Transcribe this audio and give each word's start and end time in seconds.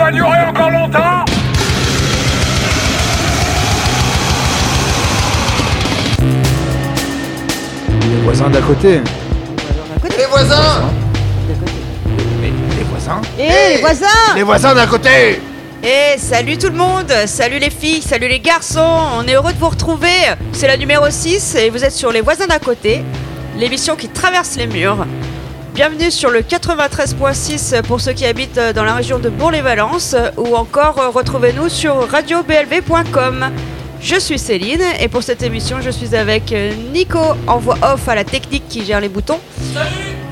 va 0.00 0.10
durer 0.10 0.40
encore 0.48 0.70
longtemps. 0.70 1.24
Les 8.00 8.22
voisins 8.24 8.48
d'à 8.48 8.60
côté. 8.62 9.00
Les 10.18 10.24
voisins. 10.24 10.90
Les 12.78 12.84
voisins. 12.84 13.20
Eh, 13.38 13.74
les 13.74 13.80
voisins. 13.80 14.06
Les 14.34 14.42
voisins 14.42 14.74
d'à 14.74 14.86
côté. 14.86 15.40
Eh, 15.82 16.18
salut 16.18 16.56
tout 16.56 16.68
le 16.68 16.76
monde. 16.76 17.12
Salut 17.26 17.58
les 17.58 17.70
filles, 17.70 18.00
salut 18.00 18.28
les 18.28 18.40
garçons. 18.40 19.00
On 19.18 19.26
est 19.28 19.34
heureux 19.34 19.52
de 19.52 19.58
vous 19.58 19.68
retrouver. 19.68 20.34
C'est 20.52 20.66
la 20.66 20.78
numéro 20.78 21.10
6 21.10 21.56
et 21.56 21.68
vous 21.68 21.84
êtes 21.84 21.92
sur 21.92 22.10
Les 22.10 22.22
voisins 22.22 22.46
d'à 22.46 22.58
côté, 22.58 23.02
l'émission 23.58 23.96
qui 23.96 24.08
traverse 24.08 24.56
les 24.56 24.66
murs. 24.66 25.06
Bienvenue 25.80 26.10
sur 26.10 26.28
le 26.28 26.40
93.6 26.40 27.80
pour 27.84 28.02
ceux 28.02 28.12
qui 28.12 28.26
habitent 28.26 28.60
dans 28.74 28.84
la 28.84 28.94
région 28.94 29.18
de 29.18 29.30
Bourg-les-Valences 29.30 30.14
ou 30.36 30.54
encore 30.54 30.98
euh, 30.98 31.08
retrouvez-nous 31.08 31.70
sur 31.70 32.06
radioblv.com. 32.06 33.50
Je 34.02 34.16
suis 34.16 34.38
Céline 34.38 34.82
et 35.00 35.08
pour 35.08 35.22
cette 35.22 35.42
émission 35.42 35.80
je 35.80 35.88
suis 35.88 36.14
avec 36.14 36.52
euh, 36.52 36.74
Nico 36.92 37.18
en 37.46 37.56
voix 37.56 37.78
off 37.80 38.06
à 38.10 38.14
la 38.14 38.24
technique 38.24 38.68
qui 38.68 38.84
gère 38.84 39.00
les 39.00 39.08
boutons. 39.08 39.40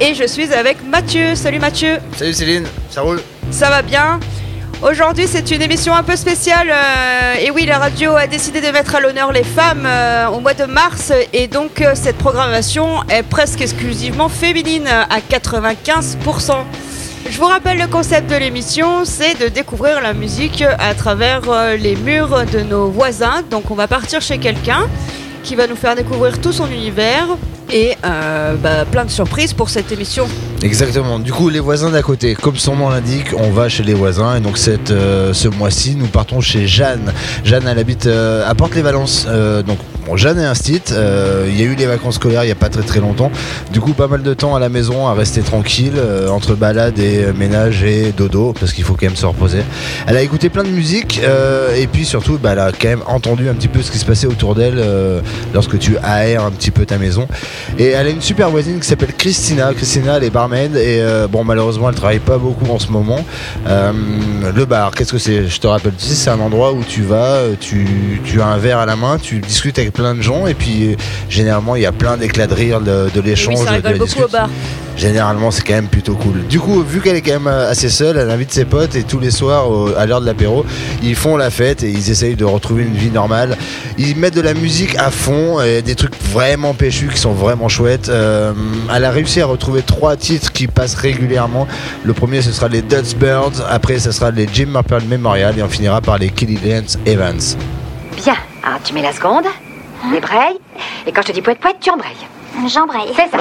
Et 0.02 0.12
je 0.12 0.24
suis 0.24 0.52
avec 0.52 0.84
Mathieu. 0.84 1.34
Salut 1.34 1.60
Mathieu 1.60 1.96
Salut 2.14 2.34
Céline, 2.34 2.66
ça 2.90 3.00
roule 3.00 3.22
ça 3.50 3.70
va 3.70 3.80
bien? 3.80 4.20
Aujourd'hui, 4.80 5.26
c'est 5.26 5.50
une 5.50 5.60
émission 5.60 5.92
un 5.92 6.04
peu 6.04 6.14
spéciale. 6.14 6.70
euh, 6.70 7.34
et 7.40 7.50
oui, 7.50 7.66
la 7.66 7.78
radio 7.78 8.14
a 8.14 8.28
décidé 8.28 8.60
de 8.60 8.68
mettre 8.68 8.94
à 8.94 9.00
l'honneur 9.00 9.32
les 9.32 9.42
femmes 9.42 9.84
euh, 9.84 10.28
au 10.28 10.38
mois 10.38 10.54
de 10.54 10.66
mars. 10.66 11.12
Et 11.32 11.48
donc, 11.48 11.80
euh, 11.80 11.94
cette 11.96 12.16
programmation 12.16 13.02
est 13.08 13.24
presque 13.24 13.60
exclusivement 13.60 14.28
féminine 14.28 14.86
à 14.86 15.18
95%. 15.18 16.64
Je 17.28 17.36
vous 17.38 17.46
rappelle 17.46 17.78
le 17.78 17.88
concept 17.88 18.30
de 18.30 18.36
l'émission, 18.36 19.04
c'est 19.04 19.34
de 19.34 19.48
découvrir 19.48 20.00
la 20.00 20.14
musique 20.14 20.62
à 20.62 20.94
travers 20.94 21.40
les 21.76 21.96
murs 21.96 22.44
de 22.46 22.60
nos 22.60 22.86
voisins. 22.88 23.42
Donc 23.50 23.72
on 23.72 23.74
va 23.74 23.88
partir 23.88 24.20
chez 24.22 24.38
quelqu'un 24.38 24.88
qui 25.48 25.54
va 25.54 25.66
nous 25.66 25.76
faire 25.76 25.96
découvrir 25.96 26.38
tout 26.42 26.52
son 26.52 26.66
univers 26.70 27.26
et 27.72 27.96
euh, 28.04 28.54
bah, 28.56 28.84
plein 28.84 29.06
de 29.06 29.10
surprises 29.10 29.54
pour 29.54 29.70
cette 29.70 29.90
émission. 29.90 30.28
Exactement, 30.62 31.18
du 31.18 31.32
coup 31.32 31.48
les 31.48 31.58
voisins 31.58 31.90
d'à 31.90 32.02
côté, 32.02 32.34
comme 32.34 32.56
son 32.56 32.76
nom 32.76 32.90
l'indique, 32.90 33.28
on 33.34 33.48
va 33.48 33.70
chez 33.70 33.82
les 33.82 33.94
voisins 33.94 34.36
et 34.36 34.40
donc 34.40 34.58
cette, 34.58 34.90
euh, 34.90 35.32
ce 35.32 35.48
mois-ci 35.48 35.96
nous 35.96 36.06
partons 36.06 36.42
chez 36.42 36.66
Jeanne. 36.66 37.14
Jeanne 37.44 37.66
elle 37.66 37.78
habite 37.78 38.04
euh, 38.04 38.46
à 38.46 38.54
Porte-les-Valences, 38.54 39.26
donc 39.66 39.78
Jeanne 40.16 40.38
est 40.38 40.44
un 40.44 40.54
euh, 40.92 41.46
il 41.48 41.58
y 41.58 41.62
a 41.62 41.66
eu 41.66 41.74
les 41.74 41.86
vacances 41.86 42.16
scolaires 42.16 42.42
il 42.42 42.46
n'y 42.46 42.52
a 42.52 42.56
pas 42.56 42.68
très 42.68 42.82
très 42.82 43.00
longtemps, 43.00 43.30
du 43.72 43.80
coup 43.80 43.92
pas 43.92 44.06
mal 44.06 44.22
de 44.22 44.34
temps 44.34 44.54
à 44.54 44.60
la 44.60 44.68
maison 44.68 45.06
à 45.06 45.14
rester 45.14 45.40
tranquille 45.40 45.94
euh, 45.96 46.28
entre 46.28 46.54
balade 46.54 46.98
et 46.98 47.24
euh, 47.24 47.32
ménage 47.32 47.84
et 47.84 48.12
dodo 48.16 48.54
parce 48.58 48.72
qu'il 48.72 48.84
faut 48.84 48.94
quand 48.94 49.06
même 49.06 49.16
se 49.16 49.26
reposer. 49.26 49.62
Elle 50.06 50.16
a 50.16 50.22
écouté 50.22 50.48
plein 50.48 50.64
de 50.64 50.68
musique 50.68 51.20
et 51.76 51.86
puis 51.86 52.04
surtout 52.04 52.38
bah, 52.38 52.50
elle 52.52 52.58
a 52.58 52.72
quand 52.72 52.88
même 52.88 53.02
entendu 53.06 53.48
un 53.48 53.54
petit 53.54 53.68
peu 53.68 53.82
ce 53.82 53.90
qui 53.90 53.98
se 53.98 54.04
passait 54.04 54.26
autour 54.26 54.54
d'elle 54.54 54.82
lorsque 55.52 55.78
tu 55.78 55.96
aères 55.98 56.44
un 56.44 56.50
petit 56.50 56.70
peu 56.70 56.86
ta 56.86 56.98
maison. 56.98 57.26
Et 57.78 57.88
elle 57.88 58.06
a 58.06 58.10
une 58.10 58.22
super 58.22 58.50
voisine 58.50 58.80
qui 58.80 58.86
s'appelle 58.86 59.12
Christina. 59.16 59.72
Christina, 59.74 60.16
elle 60.16 60.24
est 60.24 60.30
barmaid 60.30 60.76
et 60.76 61.02
bon, 61.30 61.44
malheureusement, 61.44 61.88
elle 61.88 61.94
travaille 61.94 62.18
pas 62.18 62.38
beaucoup 62.38 62.70
en 62.70 62.78
ce 62.78 62.90
moment. 62.90 63.24
Le 63.66 64.64
bar, 64.64 64.92
qu'est-ce 64.92 65.12
que 65.12 65.18
c'est? 65.18 65.46
Je 65.46 65.60
te 65.60 65.66
rappelle, 65.66 65.92
c'est 65.98 66.30
un 66.30 66.40
endroit 66.40 66.72
où 66.72 66.82
tu 66.84 67.02
vas, 67.02 67.40
tu 67.60 68.40
as 68.40 68.46
un 68.46 68.58
verre 68.58 68.78
à 68.78 68.86
la 68.86 68.96
main, 68.96 69.18
tu 69.18 69.40
discutes 69.40 69.78
avec 69.78 69.92
plein 69.98 70.14
de 70.14 70.22
gens 70.22 70.46
et 70.46 70.54
puis 70.54 70.96
généralement, 71.28 71.74
il 71.74 71.82
y 71.82 71.86
a 71.86 71.92
plein 71.92 72.16
d'éclats 72.16 72.46
de 72.46 72.54
rire, 72.54 72.80
de, 72.80 73.20
l'échange. 73.20 73.58
oui, 73.58 73.64
ça 73.66 73.72
rigole 73.72 73.98
beaucoup 73.98 74.22
au 74.22 74.28
bar. 74.28 74.48
Généralement, 74.96 75.50
c'est 75.52 75.62
quand 75.62 75.74
même 75.74 75.86
plutôt 75.88 76.14
cool. 76.14 76.44
Du 76.48 76.58
coup, 76.58 76.82
vu 76.82 77.00
qu'elle 77.00 77.14
est 77.14 77.20
quand 77.22 77.34
même 77.34 77.46
euh, 77.46 77.70
assez 77.70 77.88
seule, 77.88 78.16
elle 78.16 78.30
invite 78.30 78.52
ses 78.52 78.64
potes 78.64 78.96
et 78.96 79.04
tous 79.04 79.20
les 79.20 79.30
soirs, 79.30 79.70
au- 79.70 79.94
à 79.96 80.06
l'heure 80.06 80.20
de 80.20 80.26
l'apéro, 80.26 80.64
ils 81.04 81.14
font 81.14 81.36
la 81.36 81.50
fête 81.50 81.84
et 81.84 81.90
ils 81.90 82.10
essayent 82.10 82.34
de 82.34 82.44
retrouver 82.44 82.82
une 82.82 82.94
vie 82.94 83.10
normale. 83.10 83.56
Ils 83.96 84.16
mettent 84.16 84.34
de 84.34 84.40
la 84.40 84.54
musique 84.54 84.96
à 84.98 85.10
fond, 85.12 85.60
et 85.60 85.82
des 85.82 85.94
trucs 85.94 86.14
vraiment 86.32 86.74
péchus 86.74 87.08
qui 87.12 87.18
sont 87.20 87.32
vraiment 87.32 87.68
chouettes. 87.68 88.08
Euh, 88.08 88.52
elle 88.94 89.04
a 89.04 89.10
réussi 89.10 89.40
à 89.40 89.46
retrouver 89.46 89.82
trois 89.82 90.16
titres 90.16 90.50
qui 90.52 90.66
passent 90.66 90.96
régulièrement. 90.96 91.68
Le 92.04 92.12
premier, 92.12 92.42
ce 92.42 92.50
sera 92.50 92.66
les 92.68 92.82
Dutch 92.82 93.14
Birds. 93.14 93.62
Après, 93.70 93.98
ce 94.00 94.10
sera 94.10 94.30
les 94.32 94.48
Jim 94.52 94.66
Marple 94.70 95.02
Memorial 95.08 95.56
et 95.58 95.62
on 95.62 95.68
finira 95.68 96.00
par 96.00 96.18
les 96.18 96.30
Kelly 96.30 96.58
Lance 96.64 96.98
Evans. 97.06 97.38
Bien. 98.16 98.34
Alors, 98.66 98.80
tu 98.82 98.92
mets 98.94 99.02
la 99.02 99.12
seconde, 99.12 99.44
les 100.12 100.20
brayes, 100.20 100.58
et 101.06 101.12
quand 101.12 101.22
je 101.22 101.28
te 101.28 101.32
dis 101.32 101.42
poète 101.42 101.60
poète, 101.60 101.76
tu 101.80 101.90
embrayes. 101.90 102.26
J'embraye. 102.66 103.12
C'est 103.14 103.30
ça. 103.30 103.38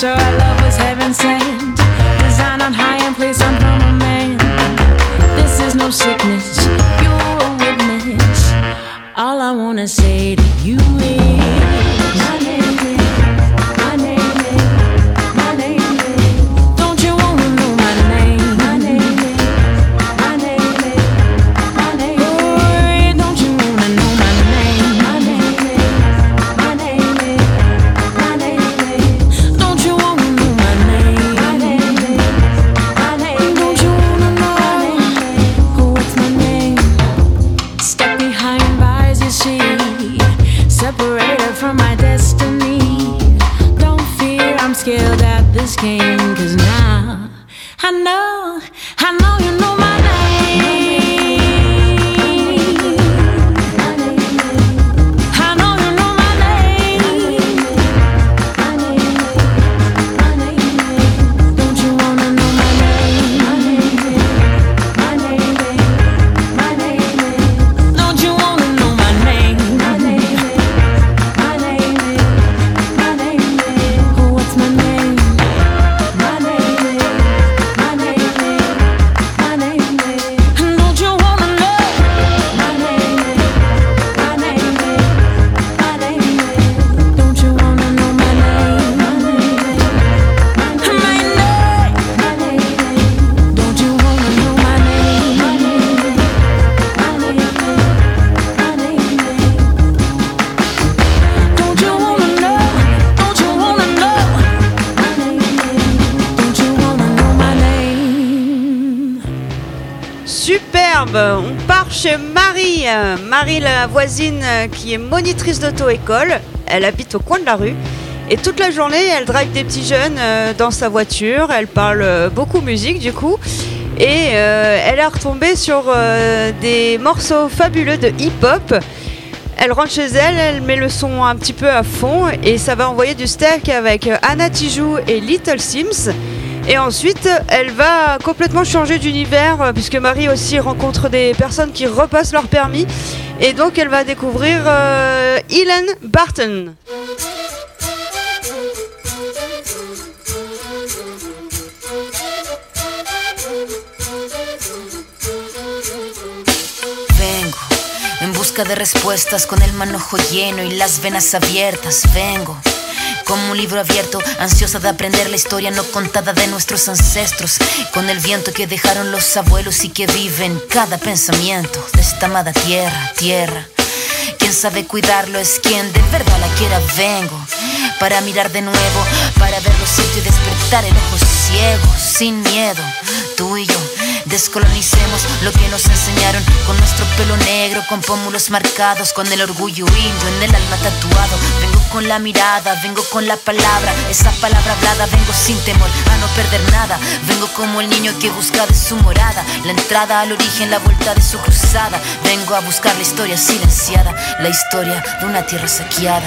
Sure 0.00 0.08
our 0.08 0.38
love 0.38 0.62
was 0.62 0.76
heaven 0.78 1.12
sent. 1.12 1.76
Designed 2.24 2.62
on 2.62 2.72
high 2.72 3.04
and 3.04 3.14
placed 3.14 3.42
on 3.42 3.52
man. 3.98 4.38
This 5.36 5.60
is 5.60 5.74
no 5.74 5.90
sickness, 5.90 6.49
On 111.02 111.66
part 111.66 111.90
chez 111.90 112.18
Marie. 112.18 112.84
Marie, 113.26 113.60
la 113.60 113.86
voisine 113.86 114.44
qui 114.70 114.92
est 114.92 114.98
monitrice 114.98 115.58
d'auto-école. 115.58 116.40
Elle 116.66 116.84
habite 116.84 117.14
au 117.14 117.20
coin 117.20 117.38
de 117.38 117.46
la 117.46 117.56
rue. 117.56 117.74
Et 118.28 118.36
toute 118.36 118.60
la 118.60 118.70
journée, 118.70 119.08
elle 119.16 119.24
drive 119.24 119.50
des 119.50 119.64
petits 119.64 119.82
jeunes 119.84 120.18
euh, 120.18 120.52
dans 120.52 120.70
sa 120.70 120.90
voiture. 120.90 121.48
Elle 121.50 121.68
parle 121.68 122.02
euh, 122.02 122.28
beaucoup 122.28 122.60
musique 122.60 122.98
du 122.98 123.14
coup. 123.14 123.38
Et 123.98 124.28
euh, 124.34 124.78
elle 124.86 124.98
est 124.98 125.06
retombée 125.06 125.56
sur 125.56 125.84
des 126.60 126.98
morceaux 126.98 127.48
fabuleux 127.48 127.96
de 127.96 128.08
hip-hop. 128.18 128.74
Elle 129.56 129.72
rentre 129.72 129.90
chez 129.90 130.06
elle, 130.06 130.38
elle 130.38 130.60
met 130.60 130.76
le 130.76 130.90
son 130.90 131.24
un 131.24 131.34
petit 131.34 131.52
peu 131.52 131.68
à 131.68 131.82
fond 131.82 132.28
et 132.42 132.56
ça 132.56 132.74
va 132.74 132.88
envoyer 132.88 133.14
du 133.14 133.26
steak 133.26 133.68
avec 133.68 134.08
Anna 134.22 134.48
Tijoux 134.48 134.96
et 135.06 135.20
Little 135.20 135.60
Sims. 135.60 136.10
Et 136.68 136.78
ensuite, 136.78 137.28
elle 137.48 137.70
va 137.70 138.18
complètement 138.22 138.64
changer 138.64 138.98
d'univers 138.98 139.60
euh, 139.60 139.72
puisque 139.72 139.96
Marie 139.96 140.28
aussi 140.28 140.58
rencontre 140.58 141.08
des 141.08 141.34
personnes 141.34 141.72
qui 141.72 141.86
repassent 141.86 142.32
leur 142.32 142.48
permis. 142.48 142.86
Et 143.40 143.52
donc, 143.52 143.78
elle 143.78 143.88
va 143.88 144.04
découvrir 144.04 144.62
euh, 144.66 145.38
Helen 145.50 145.86
Barton. 146.02 146.74
Vengo 157.18 157.58
en 158.22 158.28
busca 158.32 158.64
de 158.64 158.74
respuestas 158.74 159.46
con 159.46 159.60
el 159.62 159.72
manojo 159.72 160.18
lleno 160.30 160.62
y 160.62 160.76
las 160.76 161.00
venas 161.00 161.34
abiertas. 161.34 162.02
Vengo 162.14 162.56
como 163.24 163.50
un 163.50 163.56
libro 163.56 163.80
abierto, 163.80 164.18
ansiosa 164.38 164.78
de 164.78 164.88
aprender 164.88 165.28
la 165.28 165.36
historia 165.36 165.70
no 165.70 165.84
contada 165.84 166.32
de 166.32 166.46
nuestros 166.46 166.88
ancestros. 166.88 167.58
Con 167.92 168.08
el 168.10 168.18
viento 168.20 168.52
que 168.52 168.66
dejaron 168.66 169.12
los 169.12 169.36
abuelos 169.36 169.84
y 169.84 169.90
que 169.90 170.06
vive 170.06 170.44
en 170.44 170.60
cada 170.68 170.98
pensamiento 170.98 171.84
de 171.94 172.00
esta 172.00 172.26
amada 172.26 172.52
tierra, 172.52 173.12
tierra. 173.16 173.66
Quien 174.38 174.52
sabe 174.52 174.86
cuidarlo 174.86 175.38
es 175.38 175.60
quien 175.60 175.92
de 175.92 176.02
verdad 176.10 176.38
la 176.40 176.48
quiera. 176.54 176.80
Vengo 176.96 177.40
para 177.98 178.20
mirar 178.22 178.50
de 178.50 178.62
nuevo, 178.62 179.06
para 179.38 179.60
ver 179.60 179.78
los 179.78 179.88
sitios 179.88 180.18
y 180.18 180.20
despertar 180.20 180.84
el 180.84 180.96
ojo 180.96 181.18
ciego, 181.18 181.94
sin 181.98 182.42
miedo. 182.42 182.82
Tú 183.36 183.56
y 183.56 183.66
yo 183.66 183.78
descolonicemos 184.26 185.26
lo 185.42 185.52
que 185.52 185.68
nos 185.68 185.86
enseñaron 185.86 186.42
con 186.66 186.76
nuestro 186.78 187.04
pelo 187.16 187.36
negro, 187.38 187.82
con 187.88 188.00
pómulos 188.00 188.50
marcados, 188.50 189.12
con 189.12 189.30
el 189.32 189.40
orgullo 189.40 189.86
indio 189.86 190.28
en 190.36 190.42
el 190.42 190.54
alma 190.54 190.76
tatuado. 190.76 191.36
Vengo 191.60 191.80
con 191.90 192.08
la 192.08 192.18
mirada, 192.18 192.78
vengo 192.82 193.02
con 193.10 193.26
la 193.26 193.36
palabra, 193.36 193.92
esa 194.10 194.30
palabra 194.32 194.72
hablada, 194.72 195.06
vengo 195.06 195.32
sin 195.32 195.58
temor 195.64 195.88
a 196.10 196.16
no 196.18 196.26
perder 196.28 196.60
nada. 196.72 196.98
Vengo 197.26 197.48
como 197.48 197.80
el 197.80 197.88
niño 197.88 198.12
que 198.18 198.30
busca 198.30 198.66
de 198.66 198.74
su 198.74 198.96
morada, 198.96 199.44
la 199.64 199.72
entrada 199.72 200.20
al 200.20 200.32
origen, 200.32 200.70
la 200.70 200.78
vuelta 200.78 201.14
de 201.14 201.22
su 201.22 201.38
cruzada. 201.38 202.00
Vengo 202.24 202.54
a 202.54 202.60
buscar 202.60 202.94
la 202.96 203.02
historia 203.02 203.36
silenciada, 203.36 204.14
la 204.40 204.48
historia 204.48 205.02
de 205.20 205.26
una 205.26 205.44
tierra 205.46 205.68
saqueada. 205.68 206.26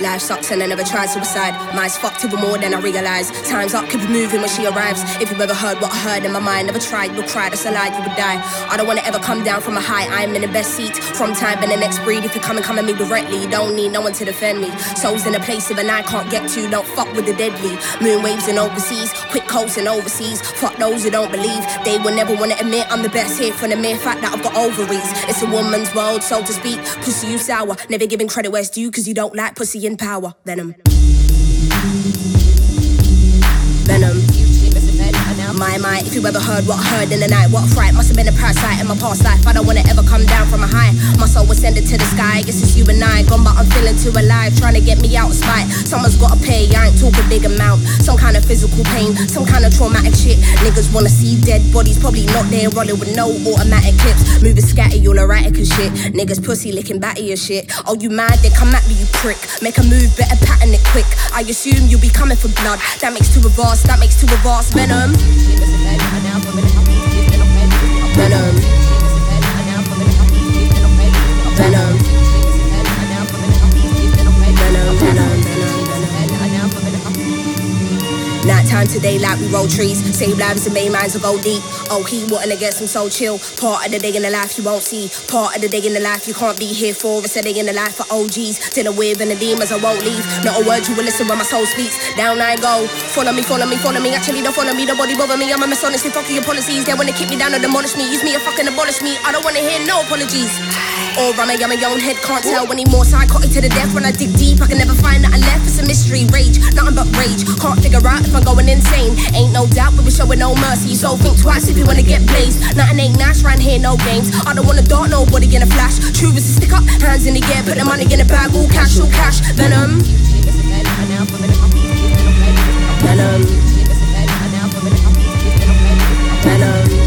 Life 0.00 0.20
sucks 0.20 0.50
and 0.50 0.62
I 0.62 0.66
never 0.66 0.84
tried 0.84 1.06
suicide. 1.06 1.54
Mine's 1.74 1.96
fucked 1.96 2.22
even 2.24 2.38
more 2.38 2.58
than 2.58 2.74
I 2.74 2.80
realize. 2.80 3.30
Time's 3.48 3.72
up, 3.72 3.88
keep 3.88 4.06
moving 4.10 4.40
when 4.40 4.50
she 4.50 4.66
arrives. 4.66 5.00
If 5.22 5.30
you 5.30 5.40
ever 5.40 5.54
heard 5.54 5.80
what 5.80 5.90
I 5.90 5.96
heard 5.96 6.24
in 6.24 6.32
my 6.32 6.38
mind, 6.38 6.66
never 6.66 6.78
tried, 6.78 7.14
you'll 7.16 7.26
cry, 7.26 7.48
that's 7.48 7.64
a 7.64 7.70
lie, 7.70 7.88
you 7.88 8.02
would 8.02 8.16
die. 8.16 8.36
I 8.68 8.76
don't 8.76 8.86
wanna 8.86 9.00
ever 9.06 9.18
come 9.18 9.42
down 9.42 9.62
from 9.62 9.76
a 9.76 9.80
high, 9.80 10.06
I'm 10.12 10.34
in 10.34 10.42
the 10.42 10.48
best 10.48 10.74
seat. 10.74 10.94
From 10.94 11.32
time 11.32 11.62
and 11.62 11.72
the 11.72 11.78
next 11.78 12.00
breed, 12.00 12.24
if 12.24 12.34
you 12.34 12.42
come 12.42 12.56
and 12.56 12.64
come 12.64 12.78
at 12.78 12.84
me 12.84 12.92
directly, 12.92 13.40
you 13.40 13.48
don't 13.48 13.74
need 13.74 13.92
no 13.92 14.02
one 14.02 14.12
to 14.14 14.24
defend 14.26 14.60
me. 14.60 14.70
Souls 14.96 15.24
in 15.26 15.34
a 15.34 15.40
place 15.40 15.70
even 15.70 15.88
I 15.88 16.02
can't 16.02 16.30
get 16.30 16.46
to, 16.50 16.68
don't 16.68 16.86
fuck 16.88 17.10
with 17.14 17.24
the 17.24 17.34
deadly. 17.34 17.78
Moon 18.02 18.22
waves 18.22 18.48
and 18.48 18.58
overseas, 18.58 19.12
quick 19.30 19.46
coasting 19.48 19.88
overseas. 19.88 20.42
Fuck 20.60 20.76
those 20.76 21.04
who 21.04 21.10
don't 21.10 21.32
believe, 21.32 21.64
they 21.84 21.96
will 21.98 22.14
never 22.14 22.34
wanna 22.36 22.56
admit 22.60 22.86
I'm 22.90 23.02
the 23.02 23.08
best 23.08 23.40
here 23.40 23.54
for 23.54 23.66
the 23.66 23.76
mere 23.76 23.96
fact 23.96 24.20
that 24.20 24.34
I've 24.34 24.42
got 24.42 24.54
ovaries. 24.56 25.08
It's 25.26 25.42
a 25.42 25.46
woman's 25.46 25.94
world, 25.94 26.22
so 26.22 26.44
to 26.44 26.52
speak. 26.52 26.78
Pussy, 27.00 27.28
you 27.28 27.38
sour, 27.38 27.76
never 27.88 28.06
giving 28.06 28.28
credit 28.28 28.50
where 28.50 28.60
it's 28.60 28.70
due, 28.70 28.90
cause 28.90 29.08
you 29.08 29.14
don't 29.14 29.34
like 29.34 29.54
pussy 29.54 29.85
Power, 29.94 30.34
venom. 30.42 30.74
My, 35.56 35.78
my, 35.78 36.04
if 36.04 36.12
you 36.12 36.20
ever 36.26 36.38
heard 36.38 36.68
what 36.68 36.76
heard 36.76 37.08
in 37.12 37.20
the 37.20 37.28
night, 37.28 37.48
what 37.48 37.64
fright 37.72 37.94
must 37.96 38.12
have 38.12 38.16
been 38.16 38.28
a 38.28 38.36
parasite 38.36 38.76
in 38.76 38.86
my 38.86 38.96
past 39.00 39.24
life. 39.24 39.40
I 39.48 39.56
don't 39.56 39.64
wanna 39.64 39.80
ever 39.88 40.04
come 40.04 40.28
down 40.28 40.44
from 40.52 40.60
a 40.60 40.68
high. 40.68 40.92
My 41.16 41.24
soul 41.24 41.48
was 41.48 41.64
sending 41.64 41.84
to 41.88 41.96
the 41.96 42.04
sky. 42.12 42.44
Guess 42.44 42.60
it's 42.60 42.76
you 42.76 42.84
and 42.92 43.00
I. 43.00 43.24
Gone, 43.24 43.40
but 43.40 43.56
I'm 43.56 43.64
feeling 43.72 43.96
too 43.96 44.12
alive. 44.12 44.52
Trying 44.60 44.76
to 44.76 44.84
get 44.84 45.00
me 45.00 45.16
out 45.16 45.32
of 45.32 45.36
spite. 45.36 45.64
Someone's 45.88 46.20
gotta 46.20 46.36
pay. 46.44 46.68
I 46.76 46.92
ain't 46.92 47.00
talking 47.00 47.24
big 47.32 47.48
amount. 47.48 47.88
Some 48.04 48.20
kind 48.20 48.36
of 48.36 48.44
physical 48.44 48.84
pain, 48.92 49.16
some 49.32 49.48
kind 49.48 49.64
of 49.64 49.72
traumatic 49.72 50.12
shit. 50.12 50.36
Niggas 50.60 50.92
wanna 50.92 51.08
see 51.08 51.40
dead 51.40 51.64
bodies, 51.72 51.96
probably 51.96 52.28
not 52.36 52.44
there, 52.52 52.68
rolling 52.76 53.00
with 53.00 53.16
no 53.16 53.32
automatic 53.48 53.96
clips. 53.96 54.44
Moving 54.44 54.60
scatty, 54.60 55.00
all 55.08 55.16
erratic 55.16 55.56
and 55.56 55.66
shit. 55.66 55.88
Niggas 56.12 56.44
pussy 56.44 56.68
licking 56.68 57.00
batty 57.00 57.32
and 57.32 57.40
shit. 57.40 57.72
Oh, 57.88 57.96
you 57.96 58.10
mad? 58.12 58.44
Then 58.44 58.52
come 58.52 58.76
at 58.76 58.84
me, 58.88 59.00
you 59.00 59.08
prick. 59.24 59.40
Make 59.64 59.80
a 59.80 59.84
move, 59.88 60.12
better 60.20 60.36
pattern 60.44 60.76
it 60.76 60.84
quick. 60.92 61.08
I 61.32 61.48
assume 61.48 61.88
you'll 61.88 62.04
be 62.04 62.12
coming 62.12 62.36
for 62.36 62.52
blood. 62.60 62.76
That 63.00 63.16
makes 63.16 63.32
two 63.32 63.40
of 63.40 63.56
us, 63.56 63.80
that 63.88 63.96
makes 63.98 64.20
two 64.20 64.28
of 64.28 64.44
us. 64.44 64.68
Venom. 64.76 65.16
Venom. 68.16 68.56
Venom, 71.56 72.25
venom. 78.46 78.56
Nighttime 78.56 78.86
today, 78.86 79.18
like 79.18 79.38
we 79.40 79.48
roll 79.48 79.66
trees. 79.66 79.98
Save 80.16 80.38
lives 80.38 80.66
and 80.66 80.74
main 80.74 80.92
minds 80.92 81.14
will 81.14 81.22
go 81.22 81.40
deep. 81.40 81.62
Oh, 81.90 82.02
he 82.02 82.24
wanting 82.24 82.50
to 82.50 82.56
get 82.56 82.74
some 82.74 82.86
soul 82.86 83.08
chill. 83.08 83.38
Part 83.56 83.86
of 83.86 83.92
the 83.92 83.98
day 83.98 84.14
in 84.14 84.22
the 84.22 84.30
life 84.30 84.56
you 84.58 84.64
won't 84.64 84.82
see. 84.82 85.10
Part 85.28 85.56
of 85.56 85.62
the 85.62 85.68
day 85.68 85.84
in 85.84 85.94
the 85.94 86.00
life 86.00 86.26
you 86.26 86.34
can't 86.34 86.58
be 86.58 86.66
here 86.66 86.94
for. 86.94 87.22
It's 87.24 87.36
a 87.36 87.42
day 87.42 87.58
in 87.58 87.66
the 87.66 87.72
life 87.72 87.96
for 87.96 88.06
OGs. 88.10 88.70
Dinner 88.70 88.92
with 88.92 89.20
and 89.20 89.30
the 89.30 89.36
demons 89.36 89.72
I 89.72 89.78
won't 89.78 90.02
leave. 90.04 90.24
Not 90.44 90.62
a 90.62 90.66
word 90.66 90.86
you 90.88 90.94
will 90.94 91.04
listen 91.04 91.28
when 91.28 91.38
my 91.38 91.44
soul 91.44 91.66
speaks. 91.66 91.96
Down 92.14 92.40
I 92.40 92.56
go. 92.56 92.86
Follow 93.14 93.32
me, 93.32 93.42
follow 93.42 93.66
me, 93.66 93.76
follow 93.76 94.00
me. 94.00 94.14
Actually, 94.14 94.42
don't 94.42 94.54
follow 94.54 94.74
me. 94.74 94.86
Nobody 94.86 95.16
bother 95.16 95.36
me. 95.36 95.52
I'm 95.52 95.62
a 95.62 95.66
mess, 95.66 95.84
honestly. 95.84 96.10
Fuck 96.10 96.30
your 96.30 96.44
policies. 96.44 96.84
They 96.84 96.94
wanna 96.94 97.12
kick 97.12 97.30
me 97.30 97.36
down 97.36 97.54
or 97.54 97.58
demolish 97.58 97.96
me. 97.96 98.08
Use 98.10 98.22
me 98.24 98.36
or 98.36 98.40
fucking 98.40 98.68
abolish 98.68 99.02
me. 99.02 99.16
I 99.24 99.32
don't 99.32 99.44
wanna 99.44 99.60
hear 99.60 99.84
no 99.86 100.02
apologies. 100.02 100.52
Or 101.16 101.32
I'm 101.36 101.48
a, 101.48 101.56
I'm 101.56 101.72
a 101.72 101.76
young 101.76 102.00
head, 102.00 102.16
can't 102.24 102.44
tell 102.44 102.70
anymore. 102.72 103.04
Psychotic 103.04 103.50
to 103.52 103.60
the 103.60 103.68
death 103.68 103.92
when 103.92 104.04
I 104.04 104.12
dig 104.12 104.36
deep. 104.36 104.60
I 104.60 104.66
can 104.66 104.78
never 104.78 104.94
find 104.94 105.24
that 105.24 105.32
I 105.32 105.38
left. 105.38 105.64
It's 105.68 105.78
a 105.80 105.84
mystery, 105.84 106.24
rage, 106.32 106.60
nothing 106.72 106.96
but 106.96 107.08
rage. 107.16 107.44
Can't 107.60 107.80
figure 107.80 108.00
out 108.04 108.24
if 108.24 108.34
I'm 108.34 108.44
going 108.44 108.68
insane. 108.68 109.16
Ain't 109.32 109.52
no 109.52 109.66
doubt, 109.66 109.96
but 109.96 110.04
we're 110.04 110.16
showing 110.16 110.40
no 110.40 110.54
mercy. 110.56 110.94
So 110.94 111.16
think 111.16 111.40
twice 111.40 111.68
if 111.68 111.76
you 111.76 111.84
wanna 111.84 112.04
get 112.04 112.24
blazed. 112.26 112.60
Nothing 112.76 113.00
ain't 113.00 113.18
nice 113.18 113.42
round 113.44 113.60
here, 113.60 113.78
no 113.78 113.96
games. 114.08 114.32
I 114.44 114.54
don't 114.54 114.66
wanna 114.66 114.82
dart 114.82 115.10
nobody 115.10 115.48
in 115.56 115.62
a 115.62 115.68
flash. 115.68 116.00
True 116.16 116.32
a 116.32 116.40
stick 116.40 116.72
up, 116.72 116.84
hands 117.00 117.26
in 117.26 117.34
the 117.34 117.44
air, 117.52 117.62
put 117.64 117.76
the 117.76 117.84
money 117.84 118.04
in 118.12 118.20
a 118.20 118.24
bag, 118.24 118.54
all 118.54 118.68
cash, 118.68 119.00
all 119.00 119.08
cash. 119.08 119.40
Venom. 119.56 120.00
Venom. 123.04 123.42
Venom. 126.44 127.06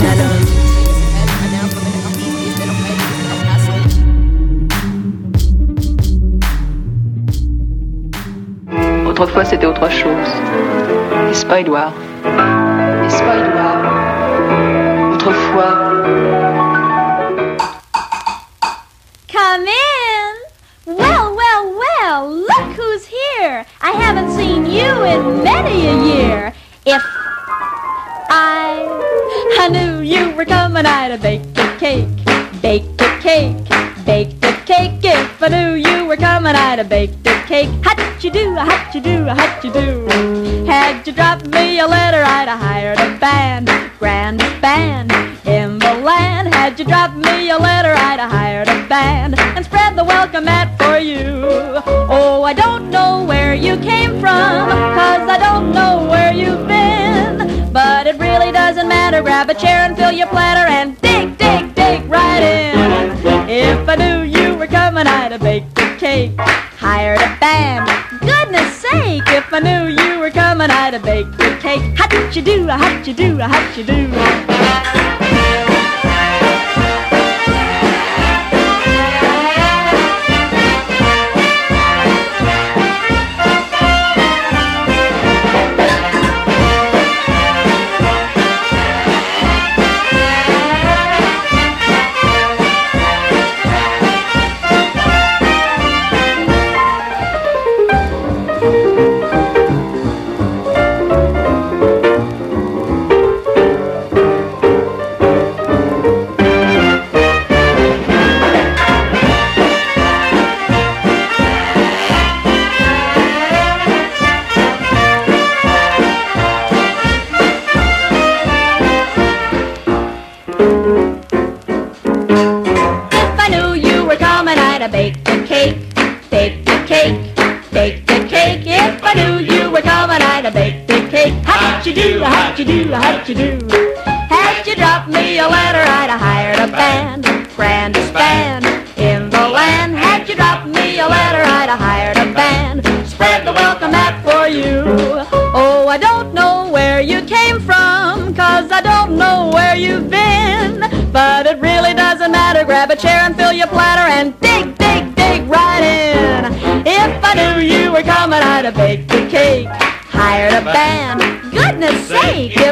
Venom. 0.00 0.39
Autrefois, 9.20 9.44
c'était 9.44 9.66
autre 9.66 9.90
chose. 9.90 10.28
N'est-ce 11.26 11.44
pas, 11.44 11.60
Edouard 11.60 11.92
N'est-ce 12.24 13.22
pas, 13.22 13.36
Edouard 13.36 13.76
Autrefois, 15.12 15.74
Come 19.30 19.66
in! 19.66 20.36
Well, 20.86 21.36
well, 21.36 21.70
well, 21.78 22.30
look 22.30 22.74
who's 22.78 23.04
here! 23.04 23.66
I 23.82 23.90
haven't 23.90 24.30
seen 24.30 24.64
you 24.64 25.04
in 25.04 25.44
many 25.44 25.86
a 25.86 26.02
year. 26.02 26.54
If 26.86 27.02
I, 28.30 28.88
I 29.60 29.68
knew 29.68 30.00
you 30.00 30.30
were 30.30 30.46
coming, 30.46 30.86
I'd 30.86 31.10
have 31.10 31.20
baked 31.20 31.58
a 31.58 31.76
cake, 31.76 32.08
baked 32.62 32.98
a 33.02 33.18
cake, 33.20 33.68
baked 34.06 34.42
a 34.42 34.52
cake. 34.64 35.04
If 35.04 35.42
I 35.42 35.48
knew 35.48 35.74
you 35.74 36.06
were 36.06 36.16
coming, 36.16 36.54
I'd 36.54 36.78
have 36.78 36.88
baked 36.88 37.26
a 37.26 37.29
cake. 37.50 37.68
You 38.20 38.30
do, 38.30 38.54
how'd 38.54 38.94
you 38.94 39.00
do, 39.00 39.24
how'd 39.24 39.64
you 39.64 39.72
do? 39.72 40.06
Had 40.66 41.06
you 41.06 41.12
dropped 41.12 41.46
me 41.46 41.80
a 41.80 41.86
letter, 41.86 42.22
I'd 42.22 42.48
have 42.48 42.60
hired 42.60 43.00
a 43.00 43.18
band, 43.18 43.66
grand 43.98 44.38
band 44.60 45.10
in 45.46 45.78
the 45.78 45.94
land. 45.94 46.54
Had 46.54 46.78
you 46.78 46.84
dropped 46.84 47.16
me 47.16 47.50
a 47.50 47.56
letter, 47.56 47.92
I'd 47.92 48.20
have 48.20 48.30
hired 48.30 48.68
a 48.68 48.86
band 48.88 49.38
and 49.38 49.64
spread 49.64 49.80
spread 49.90 49.96
the 49.96 50.04
welcome 50.04 50.44
mat 50.44 50.68
for 50.78 50.98
you. 50.98 51.42
Oh, 52.08 52.42
I 52.44 52.52
don't 52.52 52.90
know 52.90 53.24
where 53.24 53.54
you 53.54 53.76
came 53.78 54.20
from, 54.20 54.68
cause 54.98 55.28
I 55.28 55.38
don't 55.38 55.72
know 55.72 56.06
where 56.08 56.32
you've 56.32 56.66
been. 56.68 57.72
But 57.72 58.06
it 58.06 58.18
really 58.18 58.52
doesn't 58.52 58.88
matter. 58.88 59.22
Grab 59.22 59.50
a 59.50 59.54
chair 59.54 59.80
and 59.86 59.96
fill 59.96 60.12
your 60.12 60.28
platter 60.28 60.66
and 60.70 60.96
hop 72.10 72.34
you 72.34 72.42
do, 72.42 72.68
a 72.68 72.72
hop 72.72 73.06
you 73.06 73.14
do, 73.14 73.38
a 73.40 73.48
hop 73.48 73.76
you 73.76 73.84
do. 73.84 75.19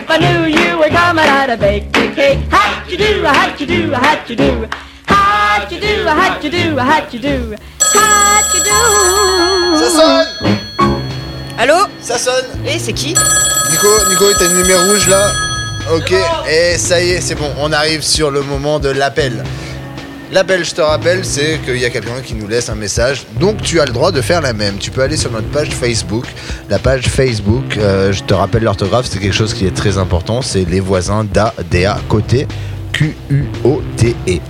If 0.08 0.14
I 0.14 0.18
knew 0.18 0.46
you 0.46 0.78
were 0.78 0.88
coming, 0.88 1.24
I'd 1.24 1.50
have 1.50 1.60
baked 1.60 1.96
a 1.96 2.14
cake. 2.14 2.38
How'd 2.50 2.90
you 2.90 2.96
do? 2.96 3.24
How'd 3.24 3.60
you 3.60 3.66
do? 3.66 3.92
How'd 3.92 4.30
you 4.30 4.36
do? 4.36 4.68
How'd 5.06 5.72
you 5.72 5.80
do? 5.80 6.04
How'd 6.06 6.44
you 6.44 6.50
do? 6.50 6.76
How'd 6.78 7.12
you 7.12 7.20
do? 7.20 7.56
How'd 7.94 8.54
you 8.54 8.62
do? 8.64 8.78
Ça 9.78 9.90
sonne 9.90 10.26
Allô 11.58 11.74
Ça 12.00 12.18
sonne 12.18 12.44
Et 12.66 12.78
c'est 12.78 12.92
qui 12.92 13.14
Nico, 13.70 13.88
Nico, 14.08 14.24
t'as 14.38 14.46
une 14.46 14.56
lumière 14.62 14.82
rouge 14.86 15.08
là? 15.08 15.30
Ok, 15.94 16.12
et 16.50 16.76
ça 16.78 17.00
y 17.00 17.12
est, 17.12 17.20
c'est 17.20 17.34
bon, 17.34 17.50
on 17.58 17.72
arrive 17.72 18.02
sur 18.02 18.30
le 18.30 18.42
moment 18.42 18.78
de 18.78 18.90
l'appel. 18.90 19.42
L'appel, 20.30 20.62
je 20.62 20.74
te 20.74 20.82
rappelle, 20.82 21.24
c'est 21.24 21.58
qu'il 21.64 21.78
y 21.78 21.86
a 21.86 21.90
quelqu'un 21.90 22.20
qui 22.22 22.34
nous 22.34 22.46
laisse 22.46 22.68
un 22.68 22.74
message, 22.74 23.24
donc 23.40 23.62
tu 23.62 23.80
as 23.80 23.86
le 23.86 23.92
droit 23.92 24.12
de 24.12 24.20
faire 24.20 24.42
la 24.42 24.52
même. 24.52 24.76
Tu 24.76 24.90
peux 24.90 25.00
aller 25.00 25.16
sur 25.16 25.32
notre 25.32 25.48
page 25.48 25.70
Facebook. 25.70 26.26
La 26.68 26.78
page 26.78 27.08
Facebook, 27.08 27.78
euh, 27.78 28.12
je 28.12 28.22
te 28.22 28.34
rappelle 28.34 28.64
l'orthographe, 28.64 29.06
c'est 29.10 29.20
quelque 29.20 29.34
chose 29.34 29.54
qui 29.54 29.66
est 29.66 29.74
très 29.74 29.96
important, 29.96 30.42
c'est 30.42 30.68
les 30.68 30.80
voisins 30.80 31.24
d'A, 31.24 31.54
DA, 31.70 31.98
côté, 32.08 32.46
Q-U-O-T-E. 32.92 34.40